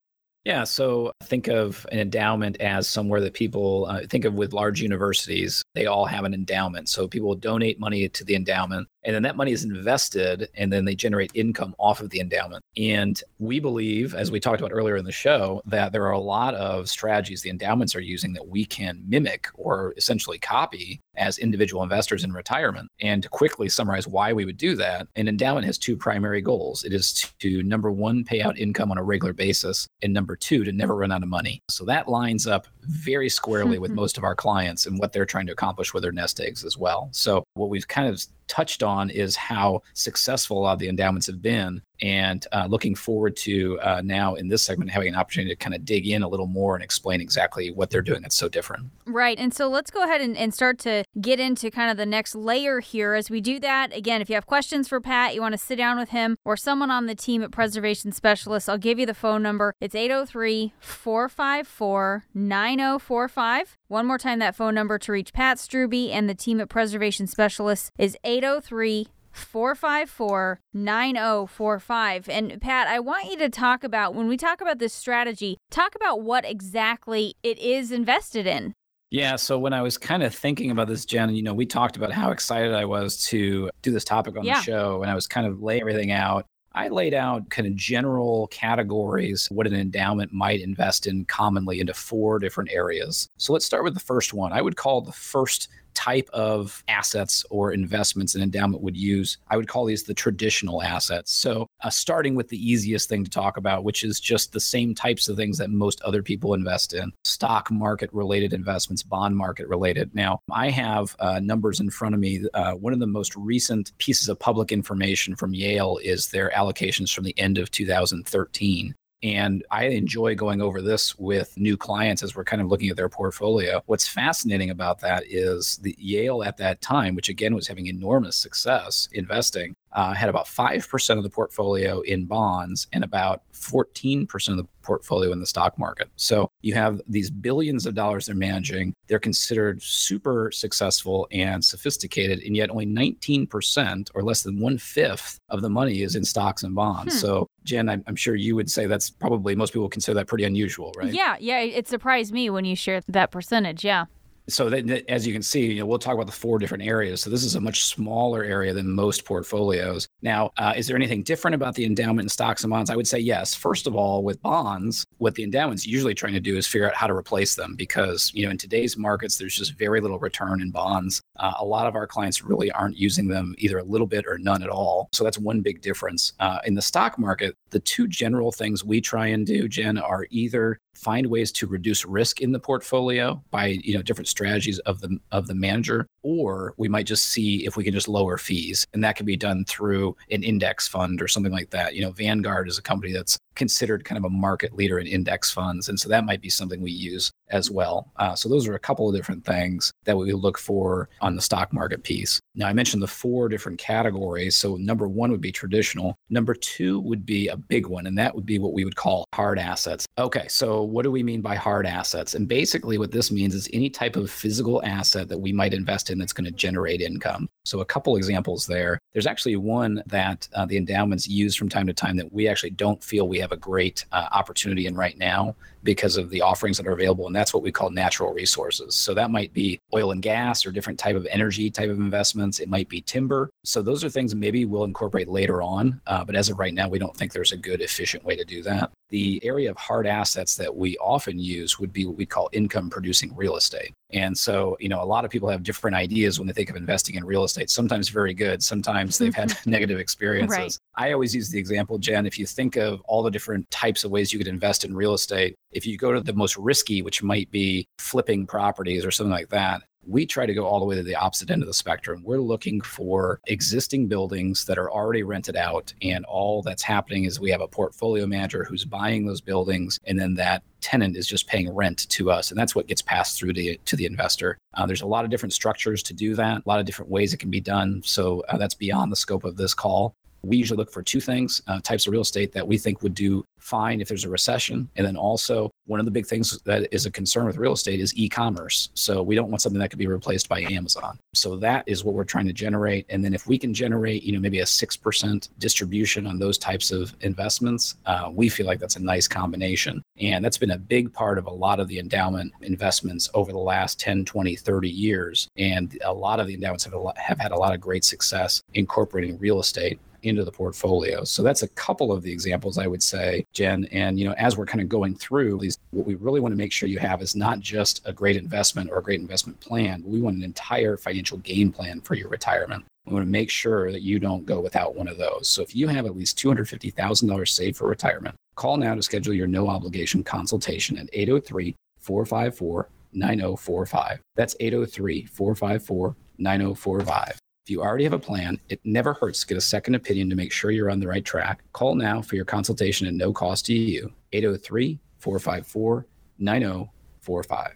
[0.44, 4.82] Yeah, so think of an endowment as somewhere that people uh, think of with large
[4.82, 5.62] universities.
[5.76, 6.90] They all have an endowment.
[6.90, 10.86] So people donate money to the endowment and then that money is invested and then
[10.86, 14.98] they generate income off of the endowment and we believe as we talked about earlier
[14.98, 18.48] in the show that there are a lot of strategies the endowments are using that
[18.48, 22.90] we can mimic or essentially copy as individual investors in retirement.
[23.02, 26.84] And to quickly summarize why we would do that an endowment has two primary goals.
[26.84, 30.64] It is to number one pay out income on a regular basis and number two
[30.64, 31.62] to never run out of money.
[31.70, 35.48] So that lines up very squarely with most of our clients and what they're trying
[35.48, 37.10] to accomplish with their nest eggs as well.
[37.12, 41.28] So what we've kind of touched on is how successful a lot of the endowments
[41.28, 45.54] have been and uh, looking forward to uh, now in this segment having an opportunity
[45.54, 48.36] to kind of dig in a little more and explain exactly what they're doing that's
[48.36, 48.90] so different.
[49.06, 49.38] Right.
[49.38, 52.36] And so let's go ahead and, and start to get into kind of the next
[52.36, 53.14] layer here.
[53.14, 55.76] As we do that, again, if you have questions for Pat, you want to sit
[55.76, 59.14] down with him or someone on the team at Preservation Specialists, I'll give you the
[59.14, 59.74] phone number.
[59.80, 63.78] It's 803 454 9045.
[63.92, 67.28] One more time, that phone number to reach Pat Strubbe and the team at Preservation
[67.28, 72.30] Specialists is 803 454 9045.
[72.30, 75.94] And Pat, I want you to talk about when we talk about this strategy, talk
[75.94, 78.76] about what exactly it is invested in.
[79.10, 79.36] Yeah.
[79.36, 82.14] So when I was kind of thinking about this, Jen, you know, we talked about
[82.14, 84.60] how excited I was to do this topic on yeah.
[84.60, 86.46] the show, and I was kind of laying everything out.
[86.74, 91.94] I laid out kind of general categories what an endowment might invest in commonly into
[91.94, 93.30] four different areas.
[93.38, 94.54] So let's start with the first one.
[94.54, 95.68] I would call the first
[96.02, 99.38] type of assets or investments an endowment would use.
[99.50, 101.32] I would call these the traditional assets.
[101.32, 104.96] So, uh, starting with the easiest thing to talk about, which is just the same
[104.96, 109.68] types of things that most other people invest in stock market related investments, bond market
[109.68, 110.10] related.
[110.16, 112.46] Now, I have uh, numbers in front of me.
[112.56, 117.14] Uh, one of the most recent pieces of public information from Yale is their allocations
[117.14, 118.96] from the end of 2013.
[119.24, 122.98] And I enjoy going over this with new clients as we're kind of looking at
[122.98, 123.82] their portfolio.
[123.86, 128.36] What's fascinating about that is the Yale at that time, which again was having enormous
[128.36, 134.58] success investing, uh, had about 5% of the portfolio in bonds and about 14% of
[134.58, 136.10] the portfolio in the stock market.
[136.16, 138.94] So you have these billions of dollars they're managing.
[139.08, 145.40] They're considered super successful and sophisticated, and yet only 19% or less than one fifth
[145.50, 147.14] of the money is in stocks and bonds.
[147.14, 147.20] Hmm.
[147.20, 150.46] So, Jen, I'm, I'm sure you would say that's probably most people consider that pretty
[150.46, 151.14] unusual, right?
[151.14, 151.60] Yeah, yeah.
[151.60, 153.86] It surprised me when you shared that percentage.
[153.86, 154.06] Yeah
[154.48, 157.22] so that, as you can see, you know, we'll talk about the four different areas.
[157.22, 160.08] So this is a much smaller area than most portfolios.
[160.22, 162.90] Now, uh, is there anything different about the endowment in stocks and bonds?
[162.90, 163.56] I would say yes.
[163.56, 166.96] First of all, with bonds, what the endowment's usually trying to do is figure out
[166.96, 170.62] how to replace them because you know in today's markets, there's just very little return
[170.62, 171.22] in bonds.
[171.38, 174.38] Uh, a lot of our clients really aren't using them either a little bit or
[174.38, 175.10] none at all.
[175.14, 176.34] So that's one big difference.
[176.40, 180.28] Uh, in the stock market, the two general things we try and do, Jen, are
[180.30, 185.02] either find ways to reduce risk in the portfolio by you know different strategies of
[185.02, 188.86] the of the manager or we might just see if we can just lower fees
[188.94, 191.96] and that can be done through an index fund or something like that.
[191.96, 195.52] You know vanguard is a company that's considered kind of a market leader in index
[195.52, 198.12] funds and so that might be something we use as well.
[198.16, 201.42] Uh, so those are a couple of different things that we look for on the
[201.42, 202.40] stock market piece.
[202.56, 206.16] Now i mentioned the four different categories so number one would be traditional.
[206.30, 209.26] Number two would be a big one and that would be what we would call
[209.34, 210.06] hard assets.
[210.18, 212.36] Okay so what do we mean by hard assets?
[212.36, 216.11] And basically what this means is any type of physical asset that we might invest
[216.12, 217.50] in that's going to generate income.
[217.66, 219.00] So, a couple examples there.
[219.14, 222.72] There's actually one that uh, the endowments use from time to time that we actually
[222.72, 226.78] don't feel we have a great uh, opportunity in right now because of the offerings
[226.78, 228.96] that are available and that's what we call natural resources.
[228.96, 232.60] So that might be oil and gas or different type of energy type of investments.
[232.60, 233.50] It might be timber.
[233.64, 236.90] So those are things maybe we'll incorporate later on uh, but as of right now
[236.90, 238.92] we don't think there's a good efficient way to do that.
[239.10, 242.90] The area of hard assets that we often use would be what we call income
[242.90, 243.94] producing real estate.
[244.12, 246.76] And so you know a lot of people have different ideas when they think of
[246.76, 250.58] investing in real estate sometimes very good sometimes they've had negative experiences.
[250.58, 250.78] Right.
[250.96, 254.12] i always use the example jen if you think of all the different types of
[254.12, 257.24] ways you could invest in real estate if you go to the most risky, which
[257.24, 260.96] might be flipping properties or something like that, We try to go all the way
[260.96, 262.24] to the opposite end of the spectrum.
[262.24, 265.94] We're looking for existing buildings that are already rented out.
[266.02, 270.00] And all that's happening is we have a portfolio manager who's buying those buildings.
[270.06, 272.50] And then that tenant is just paying rent to us.
[272.50, 274.58] And that's what gets passed through to, to the investor.
[274.74, 277.34] Uh, there's a lot of different structures to do that, a lot of different ways
[277.34, 278.02] it can be done.
[278.04, 280.16] So uh, that's beyond the scope of this call.
[280.44, 283.14] We usually look for two things uh, types of real estate that we think would
[283.14, 284.90] do fine if there's a recession.
[284.96, 288.00] And then also, one of the big things that is a concern with real estate
[288.00, 288.90] is e commerce.
[288.94, 291.20] So we don't want something that could be replaced by Amazon.
[291.34, 293.06] So that is what we're trying to generate.
[293.10, 296.92] And then if we can generate, you know, maybe a 6% distribution on those types
[296.92, 300.02] of investments, uh, we feel like that's a nice combination.
[300.20, 303.58] And that's been a big part of a lot of the endowment investments over the
[303.58, 305.50] last 10, 20, 30 years.
[305.58, 308.62] And a lot of the endowments have, lot, have had a lot of great success
[308.74, 311.24] incorporating real estate into the portfolio.
[311.24, 313.86] So that's a couple of the examples I would say, Jen.
[313.92, 316.58] And you know, as we're kind of going through these, what we really want to
[316.58, 320.04] make sure you have is not just a great investment or a great investment plan.
[320.06, 322.86] We want an entire financial game plan for your retirement.
[323.06, 325.50] We want to make sure that you don't go without one of those.
[325.50, 329.48] So if you have at least $250,000 saved for retirement, call now to schedule your
[329.48, 334.20] no obligation consultation at 803 454 9045.
[334.36, 337.40] That's 803 454 9045.
[337.64, 340.36] If you already have a plan, it never hurts to get a second opinion to
[340.36, 341.62] make sure you're on the right track.
[341.74, 344.12] Call now for your consultation at no cost to you.
[344.34, 346.08] 803 454
[346.40, 347.76] 9045.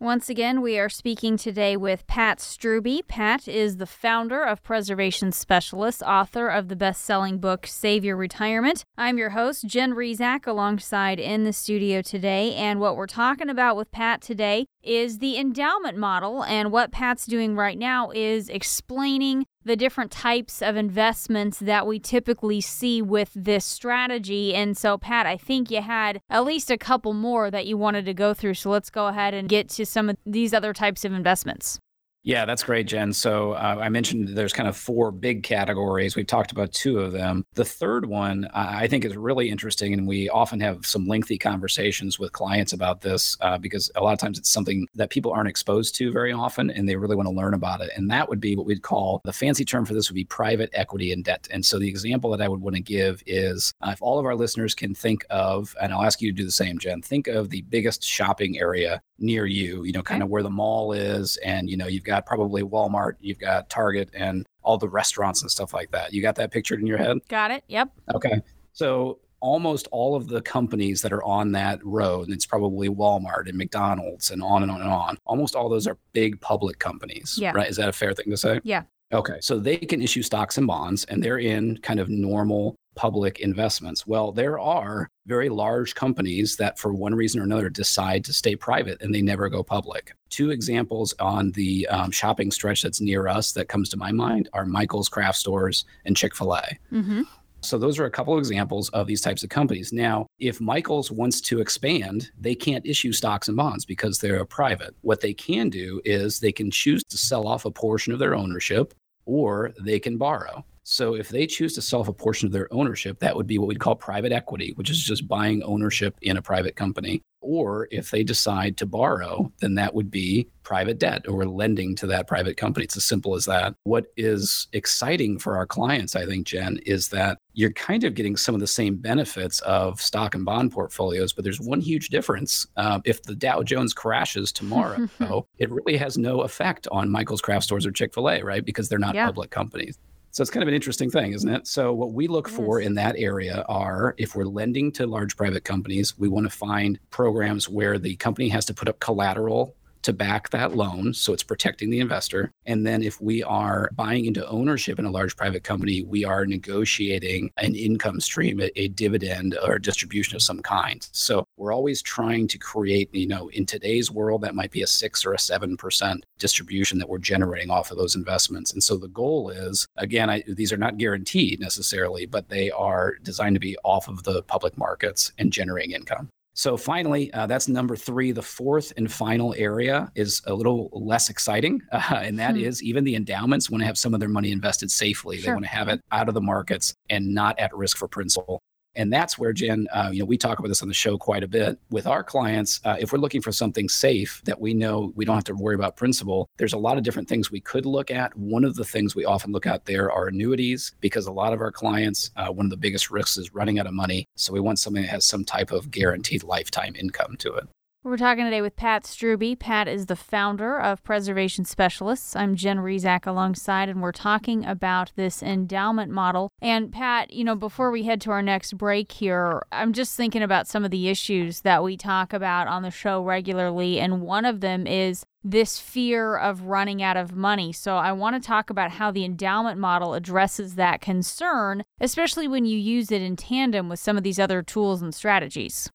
[0.00, 3.06] Once again, we are speaking today with Pat Strubbe.
[3.08, 8.16] Pat is the founder of Preservation Specialists, author of the best selling book Save Your
[8.16, 8.84] Retirement.
[8.98, 12.54] I'm your host, Jen Rizak, alongside in the studio today.
[12.54, 16.44] And what we're talking about with Pat today is the endowment model.
[16.44, 21.98] And what Pat's doing right now is explaining the different types of investments that we
[21.98, 24.54] typically see with this strategy.
[24.54, 28.04] And so, Pat, I think you had at least a couple more that you wanted
[28.04, 28.54] to go through.
[28.54, 31.78] So let's go ahead and get to some of these other types of investments.
[32.26, 33.12] Yeah, that's great, Jen.
[33.12, 36.16] So uh, I mentioned there's kind of four big categories.
[36.16, 37.44] We've talked about two of them.
[37.52, 42.18] The third one I think is really interesting, and we often have some lengthy conversations
[42.18, 45.50] with clients about this uh, because a lot of times it's something that people aren't
[45.50, 47.90] exposed to very often, and they really want to learn about it.
[47.94, 50.70] And that would be what we'd call the fancy term for this would be private
[50.72, 51.46] equity and debt.
[51.50, 54.24] And so the example that I would want to give is uh, if all of
[54.24, 57.28] our listeners can think of, and I'll ask you to do the same, Jen, think
[57.28, 61.36] of the biggest shopping area near you, you know, kind of where the mall is.
[61.44, 65.50] And, you know, you've got probably Walmart, you've got Target, and all the restaurants and
[65.50, 66.12] stuff like that.
[66.12, 67.18] You got that pictured in your head?
[67.28, 67.64] Got it.
[67.68, 67.90] Yep.
[68.14, 68.40] Okay.
[68.72, 73.58] So, almost all of the companies that are on that road, it's probably Walmart and
[73.58, 77.36] McDonald's and on and on and on, almost all those are big public companies.
[77.38, 77.52] Yeah.
[77.54, 77.68] Right.
[77.68, 78.60] Is that a fair thing to say?
[78.64, 78.84] Yeah.
[79.12, 79.36] Okay.
[79.40, 84.06] So they can issue stocks and bonds and they're in kind of normal public investments.
[84.06, 88.56] Well, there are very large companies that, for one reason or another, decide to stay
[88.56, 90.12] private and they never go public.
[90.28, 94.48] Two examples on the um, shopping stretch that's near us that comes to my mind
[94.52, 96.78] are Michael's Craft Stores and Chick fil A.
[96.92, 97.22] Mm-hmm.
[97.62, 99.90] So, those are a couple of examples of these types of companies.
[99.90, 104.46] Now, if Michael's wants to expand, they can't issue stocks and bonds because they're a
[104.46, 104.94] private.
[105.00, 108.34] What they can do is they can choose to sell off a portion of their
[108.34, 108.92] ownership
[109.24, 110.64] or they can borrow.
[110.84, 113.58] So if they choose to sell off a portion of their ownership, that would be
[113.58, 117.22] what we'd call private equity, which is just buying ownership in a private company.
[117.40, 122.06] Or if they decide to borrow, then that would be private debt or lending to
[122.06, 122.84] that private company.
[122.84, 123.74] It's as simple as that.
[123.84, 128.36] What is exciting for our clients, I think, Jen, is that you're kind of getting
[128.36, 132.66] some of the same benefits of stock and bond portfolios, but there's one huge difference.
[132.76, 135.08] Uh, if the Dow Jones crashes tomorrow,
[135.58, 138.64] it really has no effect on Michael's Craft Stores or Chick fil A, right?
[138.64, 139.26] Because they're not yeah.
[139.26, 139.98] public companies.
[140.34, 141.68] So it's kind of an interesting thing, isn't it?
[141.68, 142.56] So what we look yes.
[142.56, 146.50] for in that area are if we're lending to large private companies, we want to
[146.50, 151.12] find programs where the company has to put up collateral to back that loan.
[151.14, 152.52] So it's protecting the investor.
[152.66, 156.46] And then if we are buying into ownership in a large private company, we are
[156.46, 161.08] negotiating an income stream, a, a dividend or a distribution of some kind.
[161.12, 164.86] So we're always trying to create, you know, in today's world, that might be a
[164.86, 168.72] six or a 7% distribution that we're generating off of those investments.
[168.72, 173.14] And so the goal is, again, I, these are not guaranteed necessarily, but they are
[173.22, 176.28] designed to be off of the public markets and generating income.
[176.54, 178.30] So finally, uh, that's number three.
[178.32, 182.62] The fourth and final area is a little less exciting, uh, and that hmm.
[182.62, 185.36] is even the endowments want to have some of their money invested safely.
[185.36, 185.46] Sure.
[185.46, 188.60] They want to have it out of the markets and not at risk for principal.
[188.96, 191.42] And that's where, Jen, uh, you know, we talk about this on the show quite
[191.42, 192.80] a bit with our clients.
[192.84, 195.74] Uh, if we're looking for something safe that we know we don't have to worry
[195.74, 198.36] about principal, there's a lot of different things we could look at.
[198.36, 201.60] One of the things we often look at there are annuities because a lot of
[201.60, 204.26] our clients, uh, one of the biggest risks is running out of money.
[204.36, 207.68] So we want something that has some type of guaranteed lifetime income to it.
[208.06, 209.58] We're talking today with Pat Strubbe.
[209.58, 212.36] Pat is the founder of Preservation Specialists.
[212.36, 216.50] I'm Jen Rizak alongside, and we're talking about this endowment model.
[216.60, 220.42] And Pat, you know, before we head to our next break here, I'm just thinking
[220.42, 223.98] about some of the issues that we talk about on the show regularly.
[223.98, 227.72] And one of them is this fear of running out of money.
[227.72, 232.66] So I want to talk about how the endowment model addresses that concern, especially when
[232.66, 235.90] you use it in tandem with some of these other tools and strategies.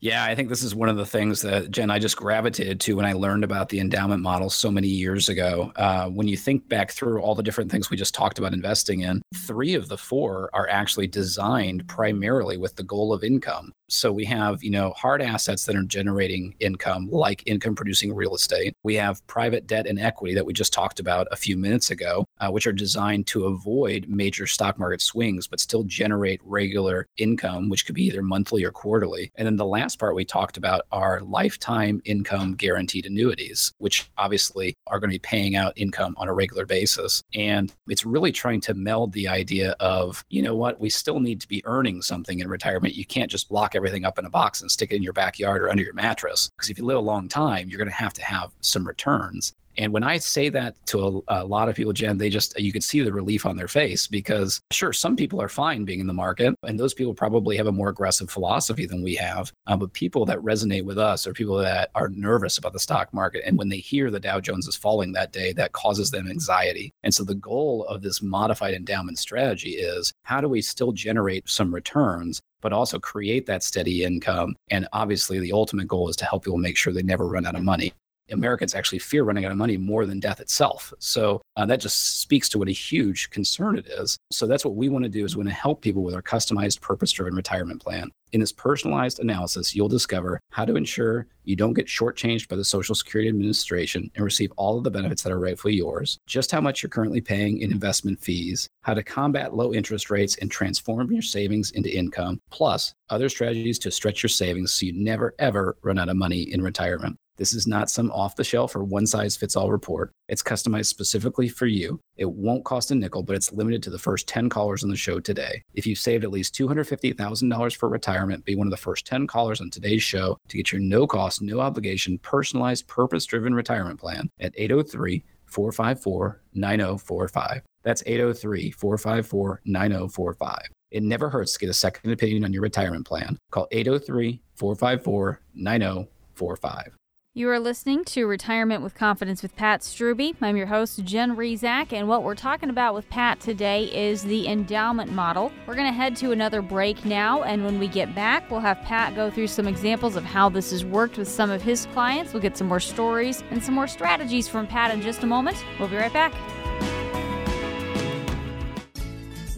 [0.00, 2.94] Yeah, I think this is one of the things that Jen I just gravitated to
[2.94, 5.72] when I learned about the endowment model so many years ago.
[5.74, 9.00] Uh, when you think back through all the different things we just talked about investing
[9.00, 13.72] in, three of the four are actually designed primarily with the goal of income.
[13.88, 18.34] So we have, you know, hard assets that are generating income, like income producing real
[18.34, 18.74] estate.
[18.82, 22.26] We have private debt and equity that we just talked about a few minutes ago,
[22.38, 27.70] uh, which are designed to avoid major stock market swings, but still generate regular income,
[27.70, 29.32] which could be either monthly or quarterly.
[29.36, 34.74] And then the last part we talked about are lifetime income guaranteed annuities, which obviously
[34.86, 37.22] are going to be paying out income on a regular basis.
[37.34, 41.40] And it's really trying to meld the idea of, you know what, we still need
[41.40, 42.94] to be earning something in retirement.
[42.94, 45.62] You can't just block everything up in a box and stick it in your backyard
[45.62, 46.50] or under your mattress.
[46.54, 49.54] Because if you live a long time, you're going to have to have some returns.
[49.78, 52.72] And when I say that to a, a, lot of people, Jen, they just, you
[52.72, 56.08] can see the relief on their face because, sure, some people are fine being in
[56.08, 59.52] the market, and those people probably have a more aggressive philosophy than we have.
[59.68, 63.14] Uh, but people that resonate with us are people that are nervous about the stock
[63.14, 63.44] market.
[63.46, 66.92] And when they hear the Dow Jones is falling that day, that causes them anxiety.
[67.04, 71.48] And so the goal of this modified endowment strategy is how do we still generate
[71.48, 74.56] some returns but also create that steady income.
[74.68, 77.54] And obviously, the ultimate goal is to help people make sure they never run out
[77.54, 77.92] of money.
[78.30, 80.92] Americans actually fear running out of money more than death itself.
[80.98, 84.16] So uh, that just speaks to what a huge concern it is.
[84.30, 86.22] So that's what we want to do is we want to help people with our
[86.22, 88.10] customized purpose-driven retirement plan.
[88.32, 92.64] In this personalized analysis, you'll discover how to ensure you don't get shortchanged by the
[92.64, 96.60] Social Security Administration and receive all of the benefits that are rightfully yours, just how
[96.60, 101.10] much you're currently paying in investment fees, how to combat low interest rates and transform
[101.10, 105.78] your savings into income, plus other strategies to stretch your savings so you never ever
[105.82, 107.16] run out of money in retirement.
[107.38, 110.10] This is not some off the shelf or one size fits all report.
[110.28, 112.00] It's customized specifically for you.
[112.16, 114.96] It won't cost a nickel, but it's limited to the first 10 callers on the
[114.96, 115.62] show today.
[115.74, 119.60] If you've saved at least $250,000 for retirement, be one of the first 10 callers
[119.60, 124.28] on today's show to get your no cost, no obligation, personalized, purpose driven retirement plan
[124.40, 127.62] at 803 454 9045.
[127.84, 130.58] That's 803 454 9045.
[130.90, 133.38] It never hurts to get a second opinion on your retirement plan.
[133.50, 136.97] Call 803 454 9045.
[137.38, 140.34] You are listening to Retirement with Confidence with Pat Strubbe.
[140.42, 144.48] I'm your host, Jen Rizak, and what we're talking about with Pat today is the
[144.48, 145.52] endowment model.
[145.64, 148.82] We're going to head to another break now, and when we get back, we'll have
[148.82, 152.32] Pat go through some examples of how this has worked with some of his clients.
[152.32, 155.64] We'll get some more stories and some more strategies from Pat in just a moment.
[155.78, 156.34] We'll be right back.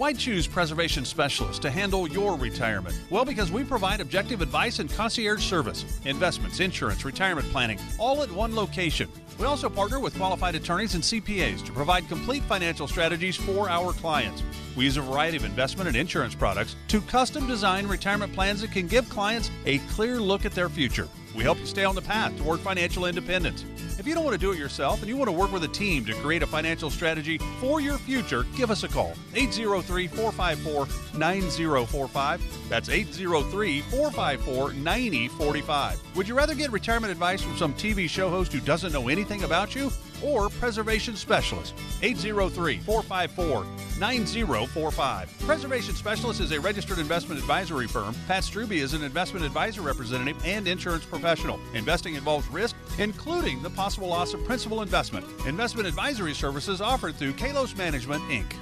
[0.01, 2.99] Why choose Preservation Specialists to handle your retirement?
[3.11, 8.33] Well, because we provide objective advice and concierge service, investments, insurance, retirement planning, all at
[8.33, 9.11] one location.
[9.39, 13.93] We also partner with qualified attorneys and CPAs to provide complete financial strategies for our
[13.93, 14.43] clients.
[14.75, 18.73] We use a variety of investment and insurance products to custom design retirement plans that
[18.73, 21.09] can give clients a clear look at their future.
[21.35, 23.65] We help you stay on the path toward financial independence.
[23.99, 25.69] If you don't want to do it yourself and you want to work with a
[25.69, 29.15] team to create a financial strategy for your future, give us a call.
[29.35, 32.69] 803 454 9045.
[32.69, 36.17] That's 803 454 9045.
[36.17, 39.45] Would you rather get retirement advice from some TV show host who doesn't know anything
[39.45, 39.91] about you?
[40.23, 41.75] Or Preservation Specialist.
[42.03, 43.65] 803 454
[43.99, 45.39] 9045.
[45.41, 48.15] Preservation Specialist is a registered investment advisory firm.
[48.27, 51.61] Pat Strubbe is an investment advisor representative and insurance professional.
[51.75, 55.27] Investing involves risk, including the possible loss of principal investment.
[55.47, 58.55] Investment advisory services offered through Kalos Management, Inc.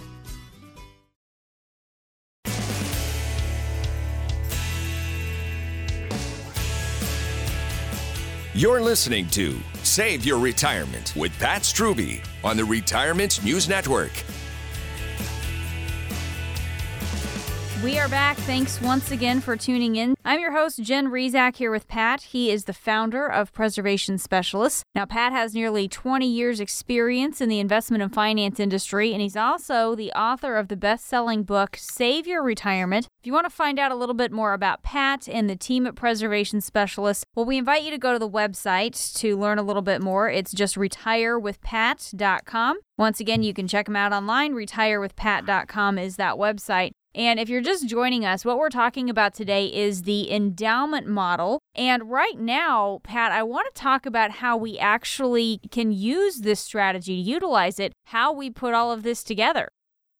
[8.58, 14.10] You're listening to Save Your Retirement with Pat Strubbe on the Retirement News Network.
[17.84, 18.36] We are back.
[18.38, 20.16] Thanks once again for tuning in.
[20.24, 22.22] I'm your host, Jen Rizak, here with Pat.
[22.22, 24.82] He is the founder of Preservation Specialists.
[24.96, 29.36] Now, Pat has nearly 20 years' experience in the investment and finance industry, and he's
[29.36, 33.06] also the author of the best selling book, Save Your Retirement.
[33.20, 35.86] If you want to find out a little bit more about Pat and the team
[35.86, 39.62] at Preservation Specialists, well, we invite you to go to the website to learn a
[39.62, 40.28] little bit more.
[40.28, 42.78] It's just retirewithpat.com.
[42.98, 44.54] Once again, you can check them out online.
[44.54, 46.90] Retirewithpat.com is that website.
[47.18, 51.58] And if you're just joining us, what we're talking about today is the endowment model.
[51.74, 56.60] And right now, Pat, I want to talk about how we actually can use this
[56.60, 59.68] strategy, utilize it, how we put all of this together.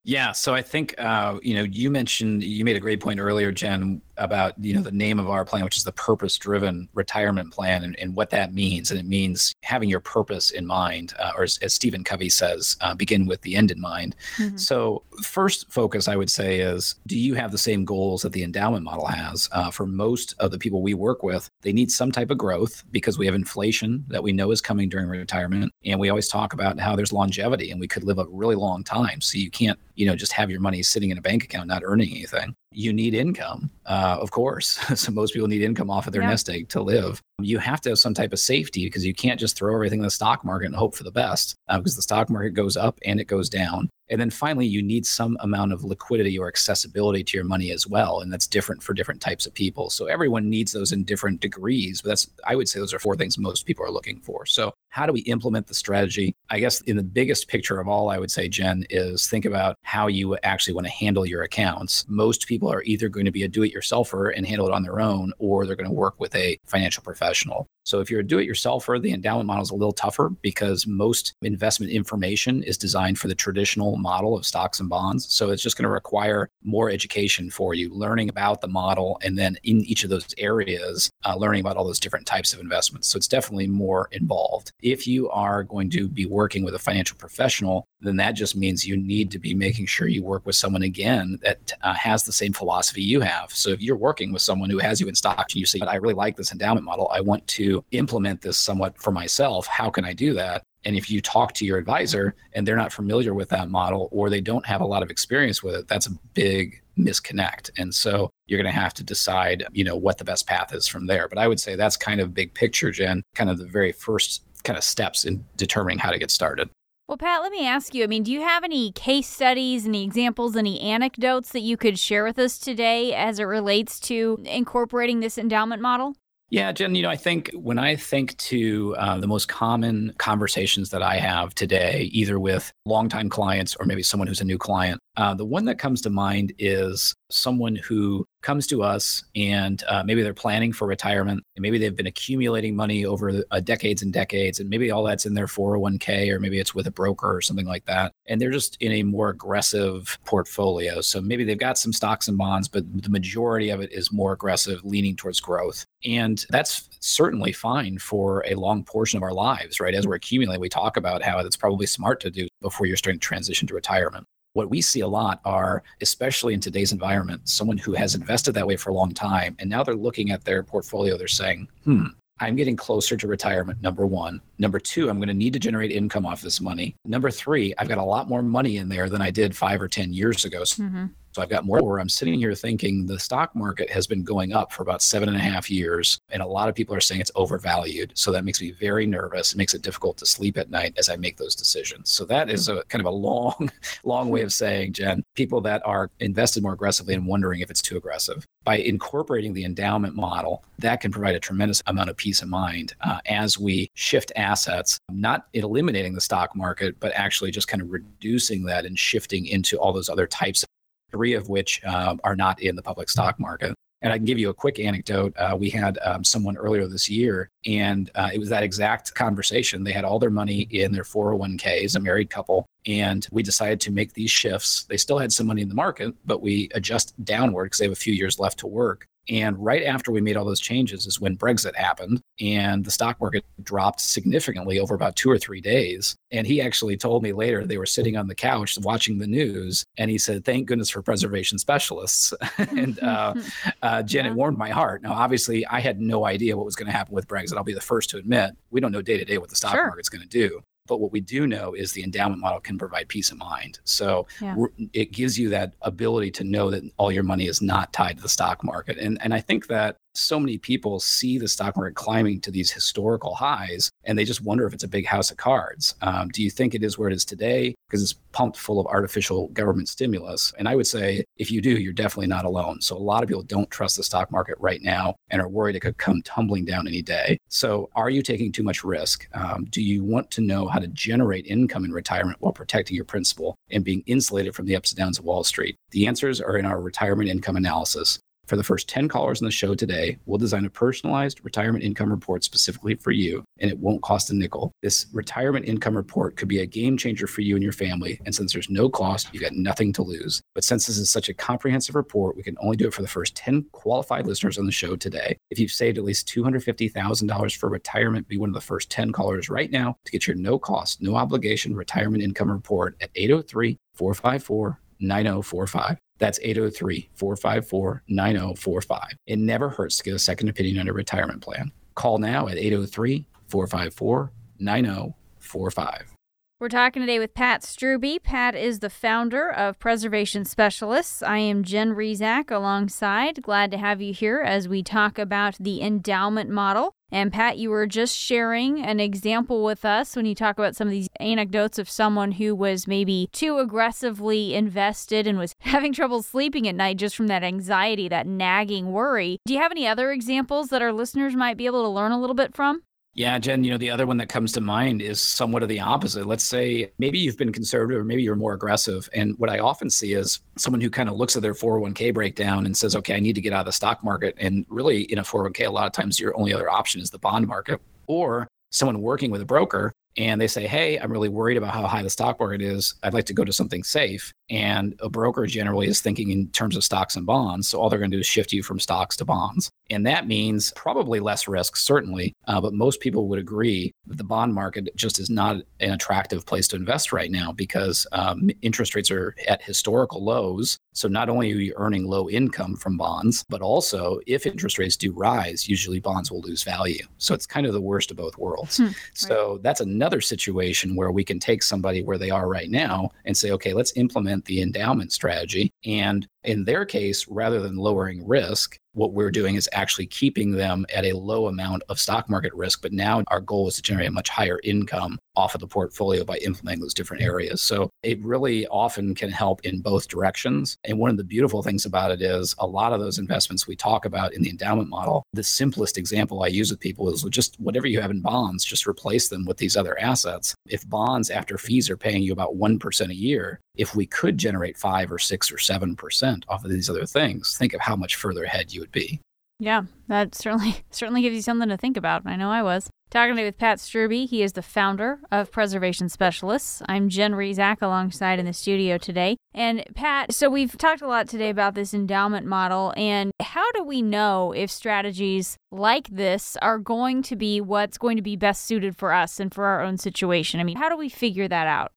[0.03, 3.53] Yeah, so I think uh, you know you mentioned you made a great point earlier,
[3.53, 7.85] Jen, about you know the name of our plan, which is the purpose-driven retirement plan,
[7.85, 8.91] and, and what that means.
[8.91, 12.77] And it means having your purpose in mind, uh, or as, as, Stephen Covey says,
[12.81, 14.17] uh, begin with the end in mind.
[14.37, 14.57] Mm-hmm.
[14.57, 18.43] So first focus, I would say, is do you have the same goals that the
[18.43, 19.49] endowment model has?
[19.53, 22.85] Uh, for most of the people we work with, they need some type of growth
[22.91, 26.53] because we have inflation that we know is coming during retirement, and we always talk
[26.53, 29.21] about how there's longevity and we could live a really long time.
[29.21, 31.83] So you can't you know just have your money sitting in a bank account not
[31.85, 34.69] earning anything you need income, uh, of course.
[35.01, 36.31] so most people need income off of their yeah.
[36.31, 37.21] nest egg to live.
[37.41, 40.05] You have to have some type of safety because you can't just throw everything in
[40.05, 42.99] the stock market and hope for the best uh, because the stock market goes up
[43.05, 43.89] and it goes down.
[44.11, 47.87] And then finally, you need some amount of liquidity or accessibility to your money as
[47.87, 48.21] well.
[48.21, 49.91] And that's different for different types of people.
[49.91, 52.03] So everyone needs those in different degrees.
[52.03, 54.47] But that's, I would say, those are four things most people are looking for.
[54.47, 56.35] So, how do we implement the strategy?
[56.51, 59.77] I guess in the biggest picture of all, I would say, Jen, is think about
[59.83, 62.05] how you actually want to handle your accounts.
[62.09, 64.83] Most people are either going to be a do it yourselfer and handle it on
[64.83, 67.69] their own, or they're going to work with a financial professional.
[67.85, 70.87] So if you're a do it yourselfer, the endowment model is a little tougher because
[70.87, 75.33] most investment information is designed for the traditional model of stocks and bonds.
[75.33, 79.37] So it's just going to require more education for you, learning about the model, and
[79.39, 83.09] then in each of those areas, uh, learning about all those different types of investments.
[83.09, 84.73] So it's definitely more involved.
[84.81, 88.87] If you are going to be working with a financial professional, then that just means
[88.87, 92.33] you need to be making sure you work with someone again that uh, has the
[92.33, 93.53] same philosophy you have.
[93.53, 95.97] So if you're working with someone who has you in stocks and you say, I
[95.97, 99.67] really like this endowment model, I want to implement this somewhat for myself.
[99.67, 100.63] How can I do that?
[100.85, 104.31] And if you talk to your advisor and they're not familiar with that model or
[104.31, 107.71] they don't have a lot of experience with it, that's a big misconnect.
[107.79, 110.87] And so you're going to have to decide, you know, what the best path is
[110.87, 111.29] from there.
[111.29, 114.45] But I would say that's kind of big picture, Jen, kind of the very first
[114.65, 116.69] kind of steps in determining how to get started.
[117.09, 120.05] Well, Pat, let me ask you I mean, do you have any case studies, any
[120.05, 125.21] examples, any anecdotes that you could share with us today as it relates to incorporating
[125.21, 126.17] this endowment model?
[126.51, 130.89] Yeah, Jen, you know, I think when I think to uh, the most common conversations
[130.91, 134.99] that I have today, either with longtime clients or maybe someone who's a new client,
[135.19, 140.03] uh, the one that comes to mind is someone who comes to us and uh,
[140.05, 144.13] maybe they're planning for retirement and maybe they've been accumulating money over uh, decades and
[144.13, 147.41] decades and maybe all that's in their 401k or maybe it's with a broker or
[147.41, 151.01] something like that and they're just in a more aggressive portfolio.
[151.01, 154.33] So maybe they've got some stocks and bonds but the majority of it is more
[154.33, 155.85] aggressive leaning towards growth.
[156.05, 159.95] And that's certainly fine for a long portion of our lives right?
[159.95, 163.21] As we're accumulating we talk about how it's probably smart to do before you're starting
[163.21, 164.27] to transition to retirement
[164.59, 168.67] what we see a lot are, especially in today's environment, someone who has invested that
[168.67, 169.55] way for a long time.
[169.61, 172.07] And now they're looking at their portfolio, they're saying, hmm,
[172.41, 174.41] I'm getting closer to retirement, number one.
[174.59, 176.97] Number two, I'm going to need to generate income off this money.
[177.05, 179.87] Number three, I've got a lot more money in there than I did five or
[179.87, 180.63] 10 years ago.
[180.63, 181.07] Mm-hmm.
[181.39, 184.53] So I've got more where I'm sitting here thinking the stock market has been going
[184.53, 186.19] up for about seven and a half years.
[186.31, 188.11] And a lot of people are saying it's overvalued.
[188.17, 189.53] So that makes me very nervous.
[189.53, 192.11] It makes it difficult to sleep at night as I make those decisions.
[192.11, 193.71] So that is a kind of a long,
[194.03, 197.83] long way of saying, Jen, people that are invested more aggressively and wondering if it's
[197.83, 198.45] too aggressive.
[198.65, 202.95] By incorporating the endowment model, that can provide a tremendous amount of peace of mind
[203.03, 207.93] uh, as we shift assets, not eliminating the stock market, but actually just kind of
[207.93, 210.65] reducing that and shifting into all those other types
[211.11, 213.75] three of which um, are not in the public stock market.
[214.01, 215.37] And I can give you a quick anecdote.
[215.37, 219.83] Uh, we had um, someone earlier this year, and uh, it was that exact conversation.
[219.83, 223.91] They had all their money in their 401ks, a married couple, and we decided to
[223.91, 224.85] make these shifts.
[224.85, 227.93] They still had some money in the market, but we adjust downward because they have
[227.93, 229.05] a few years left to work.
[229.29, 233.21] And right after we made all those changes is when Brexit happened and the stock
[233.21, 236.17] market dropped significantly over about two or three days.
[236.31, 239.85] And he actually told me later they were sitting on the couch watching the news
[239.99, 242.33] and he said, Thank goodness for preservation specialists.
[242.59, 243.35] and uh,
[243.83, 244.31] uh, Jen, yeah.
[244.31, 245.03] it warmed my heart.
[245.03, 247.57] Now, obviously, I had no idea what was going to happen with Brexit.
[247.57, 249.73] I'll be the first to admit we don't know day to day what the stock
[249.73, 249.87] sure.
[249.87, 250.63] market's going to do.
[250.89, 253.79] But what we do know is the endowment model can provide peace of mind.
[253.85, 254.57] So yeah.
[254.93, 258.23] it gives you that ability to know that all your money is not tied to
[258.23, 258.99] the stock market.
[258.99, 262.71] And, and I think that so many people see the stock market climbing to these
[262.71, 265.95] historical highs and they just wonder if it's a big house of cards.
[266.03, 267.75] Um, do you think it is where it is today?
[267.89, 270.53] Because it's pumped full of artificial government stimulus.
[270.59, 272.81] And I would say if you do, you're definitely not alone.
[272.81, 275.77] So a lot of people don't trust the stock market right now and are worried
[275.77, 277.39] it could come tumbling down any day.
[277.49, 279.29] So are you taking too much risk?
[279.35, 283.05] Um, do you want to know how to generate income in retirement while protecting your
[283.05, 285.77] principal and being insulated from the ups and downs of Wall Street?
[285.91, 288.19] The answers are in our retirement income analysis.
[288.49, 292.11] For the first 10 callers on the show today, we'll design a personalized retirement income
[292.11, 294.73] report specifically for you, and it won't cost a nickel.
[294.81, 298.19] This retirement income report could be a game changer for you and your family.
[298.25, 300.41] And since there's no cost, you've got nothing to lose.
[300.55, 303.09] But since this is such a comprehensive report, we can only do it for the
[303.09, 305.37] first 10 qualified listeners on the show today.
[305.51, 309.51] If you've saved at least $250,000 for retirement, be one of the first 10 callers
[309.51, 314.81] right now to get your no cost, no obligation retirement income report at 803 454
[315.01, 315.99] 9045.
[316.19, 319.01] That's 803 454 9045.
[319.27, 321.73] It never hurts to get a second opinion on a retirement plan.
[321.95, 326.18] Call now at 803 454 9045.
[326.61, 328.21] We're talking today with Pat Strubbe.
[328.21, 331.23] Pat is the founder of Preservation Specialists.
[331.23, 333.41] I am Jen Rizak alongside.
[333.45, 336.97] Glad to have you here as we talk about the endowment model.
[337.13, 340.89] And Pat, you were just sharing an example with us when you talk about some
[340.89, 346.25] of these anecdotes of someone who was maybe too aggressively invested and was having trouble
[346.25, 349.39] sleeping at night just from that anxiety, that nagging worry.
[349.47, 352.21] Do you have any other examples that our listeners might be able to learn a
[352.21, 352.83] little bit from?
[353.19, 355.81] Yeah, Jen, you know, the other one that comes to mind is somewhat of the
[355.81, 356.25] opposite.
[356.25, 359.11] Let's say maybe you've been conservative or maybe you're more aggressive.
[359.13, 362.65] And what I often see is someone who kind of looks at their 401k breakdown
[362.65, 364.37] and says, okay, I need to get out of the stock market.
[364.39, 367.19] And really, in a 401k, a lot of times your only other option is the
[367.19, 367.81] bond market.
[368.07, 371.89] Or someone working with a broker and they say, Hey, I'm really worried about how
[371.89, 372.95] high the stock market is.
[373.03, 374.33] I'd like to go to something safe.
[374.49, 377.69] And a broker generally is thinking in terms of stocks and bonds.
[377.69, 379.73] So all they're going to do is shift you from stocks to bonds.
[379.91, 382.35] And that means probably less risk, certainly.
[382.47, 386.47] Uh, but most people would agree that the bond market just is not an attractive
[386.47, 390.79] place to invest right now because um, interest rates are at historical lows.
[390.93, 394.97] So not only are you earning low income from bonds, but also if interest rates
[394.97, 397.07] do rise, usually bonds will lose value.
[397.19, 398.79] So it's kind of the worst of both worlds.
[398.79, 399.63] Hmm, so right.
[399.63, 403.51] that's another situation where we can take somebody where they are right now and say,
[403.53, 405.73] okay, let's implement the endowment strategy.
[405.85, 410.87] And in their case, rather than lowering risk, what we're doing is actually keeping them
[410.95, 412.83] at a low amount of stock market risk.
[412.83, 416.25] But now our goal is to generate a much higher income off of the portfolio
[416.25, 417.63] by implementing those different areas.
[417.63, 420.77] So it really often can help in both directions.
[420.83, 423.77] And one of the beautiful things about it is a lot of those investments we
[423.77, 427.59] talk about in the endowment model, the simplest example I use with people is just
[427.61, 430.57] whatever you have in bonds, just replace them with these other assets.
[430.67, 434.77] If bonds after fees are paying you about 1% a year, if we could generate
[434.77, 438.43] five or six or 7% off of these other things, think of how much further
[438.43, 439.21] ahead you would be.
[439.61, 442.27] Yeah, that certainly certainly gives you something to think about.
[442.27, 442.91] I know I was.
[443.11, 444.29] Talking today with Pat Strubbe.
[444.29, 446.83] He is the founder of Preservation Specialists.
[446.91, 449.39] I'm Jen Rizak alongside in the studio today.
[449.55, 453.83] And Pat, so we've talked a lot today about this endowment model and how do
[453.83, 458.67] we know if strategies like this are going to be what's going to be best
[458.67, 460.61] suited for us and for our own situation?
[460.61, 461.93] I mean, how do we figure that out?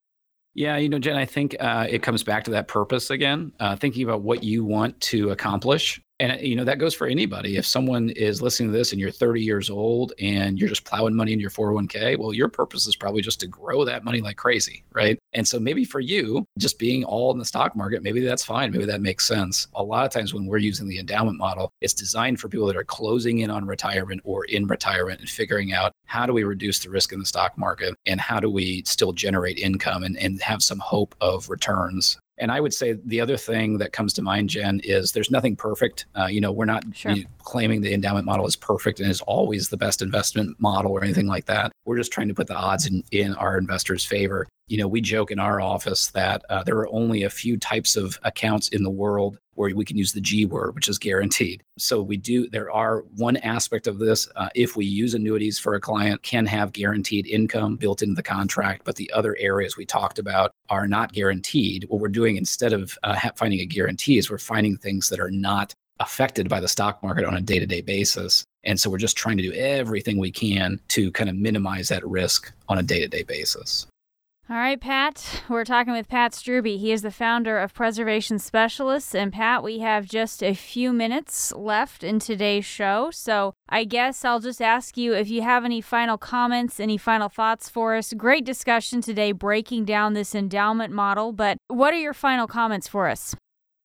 [0.54, 3.76] Yeah, you know, Jen, I think uh, it comes back to that purpose again, uh,
[3.76, 7.58] thinking about what you want to accomplish and uh, you know that goes for anybody.
[7.58, 11.16] If someone is listening to this and you're 30 years old and you're just plowing
[11.16, 14.38] money in your 401k well your purpose is probably just to grow that money like
[14.38, 15.18] crazy right?
[15.34, 18.72] And so maybe for you just being all in the stock market maybe that's fine.
[18.72, 19.68] Maybe that makes sense.
[19.76, 22.78] A lot of times when we're using the endowment model it's designed for people that
[22.78, 26.80] are closing in on retirement or in retirement and figuring out how do we reduce
[26.80, 30.42] the risk in the stock market and how do we still generate income and, and
[30.42, 34.24] have some hope of returns and I would say the other thing that comes to
[34.24, 36.08] mind, Jen, is there's nothing perfect.
[36.18, 37.12] Uh, you know, we're not sure.
[37.12, 40.92] you know, claiming the endowment model is perfect and is always the best investment model
[40.92, 41.72] or anything like that.
[41.86, 44.48] We're just trying to put the odds in, in our investors' favor.
[44.68, 47.96] You know, we joke in our office that uh, there are only a few types
[47.96, 51.62] of accounts in the world where we can use the G word, which is guaranteed.
[51.78, 54.28] So we do, there are one aspect of this.
[54.36, 58.24] Uh, if we use annuities for a client, can have guaranteed income built into the
[58.24, 61.86] contract, but the other areas we talked about are not guaranteed.
[61.90, 65.32] What we're doing instead of uh, finding a guarantee is we're finding things that are
[65.32, 68.44] not affected by the stock market on a day to day basis.
[68.64, 72.06] And so we're just trying to do everything we can to kind of minimize that
[72.08, 73.86] risk on a day to day basis.
[74.52, 76.78] All right, Pat, we're talking with Pat Strubbe.
[76.78, 79.16] He is the founder of Preservation Specialists.
[79.16, 83.12] And Pat, we have just a few minutes left in today's show.
[83.12, 87.30] So I guess I'll just ask you if you have any final comments, any final
[87.30, 88.12] thoughts for us.
[88.12, 91.32] Great discussion today breaking down this endowment model.
[91.32, 93.34] But what are your final comments for us?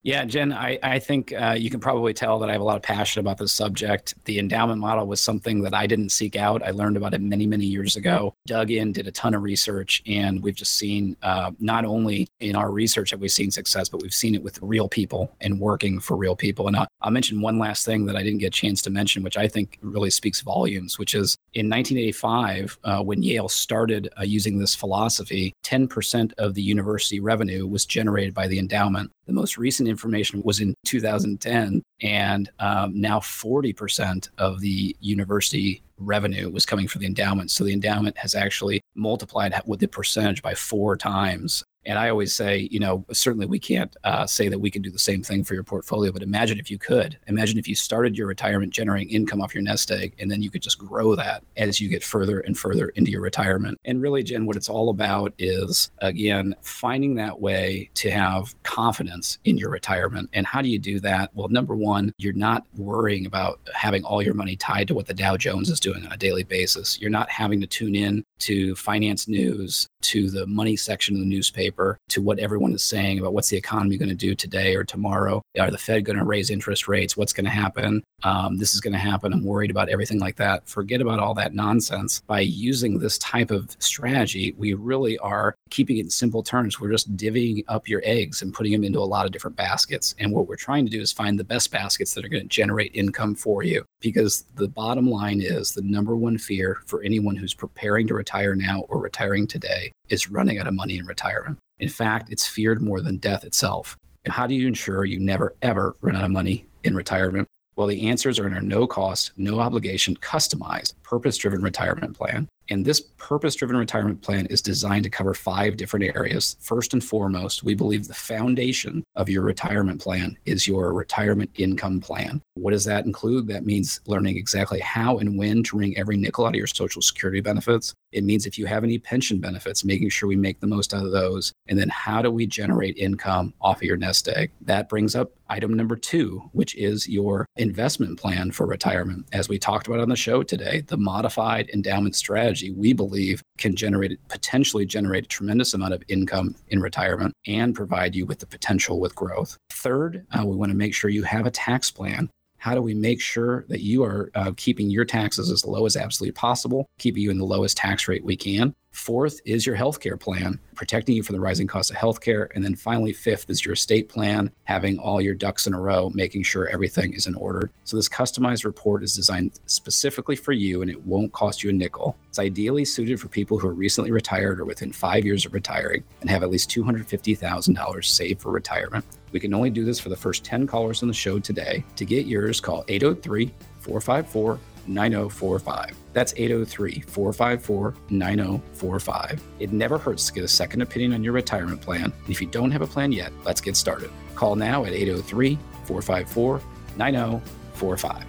[0.07, 2.77] Yeah, Jen, I, I think uh, you can probably tell that I have a lot
[2.77, 4.15] of passion about this subject.
[4.25, 6.63] The endowment model was something that I didn't seek out.
[6.63, 10.05] I learned about it many, many years ago, dug in, did a ton of research,
[10.07, 14.01] and we've just seen uh, not only in our research have we seen success, but
[14.01, 16.69] we've seen it with real people and working for real people.
[16.69, 19.25] And I'll, I'll mention one last thing that I didn't get a chance to mention,
[19.25, 24.23] which I think really speaks volumes, which is in 1985, uh, when Yale started uh,
[24.23, 29.11] using this philosophy, 10% of the university revenue was generated by the endowment.
[29.27, 36.51] The most recent information was in 2010, and um, now 40% of the university revenue
[36.51, 37.51] was coming from the endowment.
[37.51, 42.35] So the endowment has actually multiplied with the percentage by four times and I always
[42.35, 45.45] say, you know, certainly we can't uh, say that we can do the same thing
[45.45, 47.19] for your portfolio, but imagine if you could.
[47.29, 50.51] Imagine if you started your retirement generating income off your nest egg, and then you
[50.51, 53.79] could just grow that as you get further and further into your retirement.
[53.85, 59.39] And really, Jen, what it's all about is, again, finding that way to have confidence
[59.45, 60.29] in your retirement.
[60.33, 61.31] And how do you do that?
[61.35, 65.15] Well, number one, you're not worrying about having all your money tied to what the
[65.15, 67.01] Dow Jones is doing on a daily basis.
[67.01, 71.27] You're not having to tune in to finance news, to the money section of the
[71.27, 71.76] newspaper,
[72.09, 75.43] to what everyone is saying about what's the economy going to do today or tomorrow.
[75.59, 77.17] Are the Fed going to raise interest rates?
[77.17, 78.03] What's going to happen?
[78.23, 79.33] Um, this is going to happen.
[79.33, 80.69] I'm worried about everything like that.
[80.69, 82.23] Forget about all that nonsense.
[82.27, 86.81] By using this type of strategy, we really are keeping it in simple terms.
[86.81, 90.15] We're just divvying up your eggs and putting them into a lot of different baskets.
[90.19, 92.49] And what we're trying to do is find the best baskets that are going to
[92.49, 93.85] generate income for you.
[94.01, 98.55] Because the bottom line is the number one fear for anyone who's preparing to retire
[98.55, 101.59] now or retiring today is running out of money in retirement.
[101.79, 103.99] In fact, it's feared more than death itself.
[104.25, 107.49] And how do you ensure you never, ever run out of money in retirement?
[107.77, 112.49] Well, the answers are in our no cost, no obligation, customized, purpose driven retirement plan.
[112.69, 116.57] And this purpose driven retirement plan is designed to cover five different areas.
[116.61, 122.01] First and foremost, we believe the foundation of your retirement plan is your retirement income
[122.01, 122.43] plan.
[122.55, 123.47] What does that include?
[123.47, 127.03] That means learning exactly how and when to wring every nickel out of your Social
[127.03, 127.95] Security benefits.
[128.13, 131.05] It means if you have any pension benefits, making sure we make the most out
[131.05, 131.53] of those.
[131.69, 134.51] And then how do we generate income off of your nest egg?
[134.63, 139.27] That brings up item number two, which is your investment plan for retirement.
[139.33, 143.77] As we talked about on the show today, the modified endowment strategy, we believe, can
[143.77, 148.47] generate potentially generate a tremendous amount of income in retirement and provide you with the
[148.47, 149.57] potential with growth.
[149.71, 152.95] Third, uh, we want to make sure you have a tax plan how do we
[152.95, 157.23] make sure that you are uh, keeping your taxes as low as absolutely possible, keeping
[157.23, 158.75] you in the lowest tax rate we can?
[158.97, 162.49] Fourth is your healthcare plan, protecting you from the rising cost of healthcare.
[162.55, 166.11] And then finally, fifth is your estate plan, having all your ducks in a row,
[166.15, 167.71] making sure everything is in order.
[167.85, 171.75] So, this customized report is designed specifically for you and it won't cost you a
[171.75, 172.17] nickel.
[172.31, 176.03] It's ideally suited for people who are recently retired or within five years of retiring
[176.23, 179.05] and have at least $250,000 saved for retirement.
[179.31, 181.85] We can only do this for the first 10 callers on the show today.
[181.97, 184.59] To get yours, call 803 454
[184.89, 185.97] 9045.
[186.13, 189.43] That's 803 454 9045.
[189.59, 192.05] It never hurts to get a second opinion on your retirement plan.
[192.05, 194.11] And if you don't have a plan yet, let's get started.
[194.35, 196.61] Call now at 803 454
[196.97, 198.25] 9045.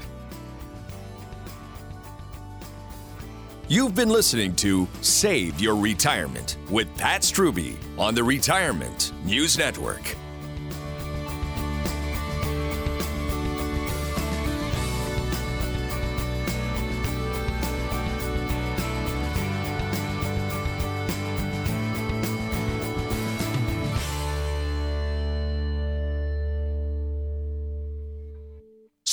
[3.69, 10.15] You've been listening to Save Your Retirement with Pat Strubbe on the Retirement News Network.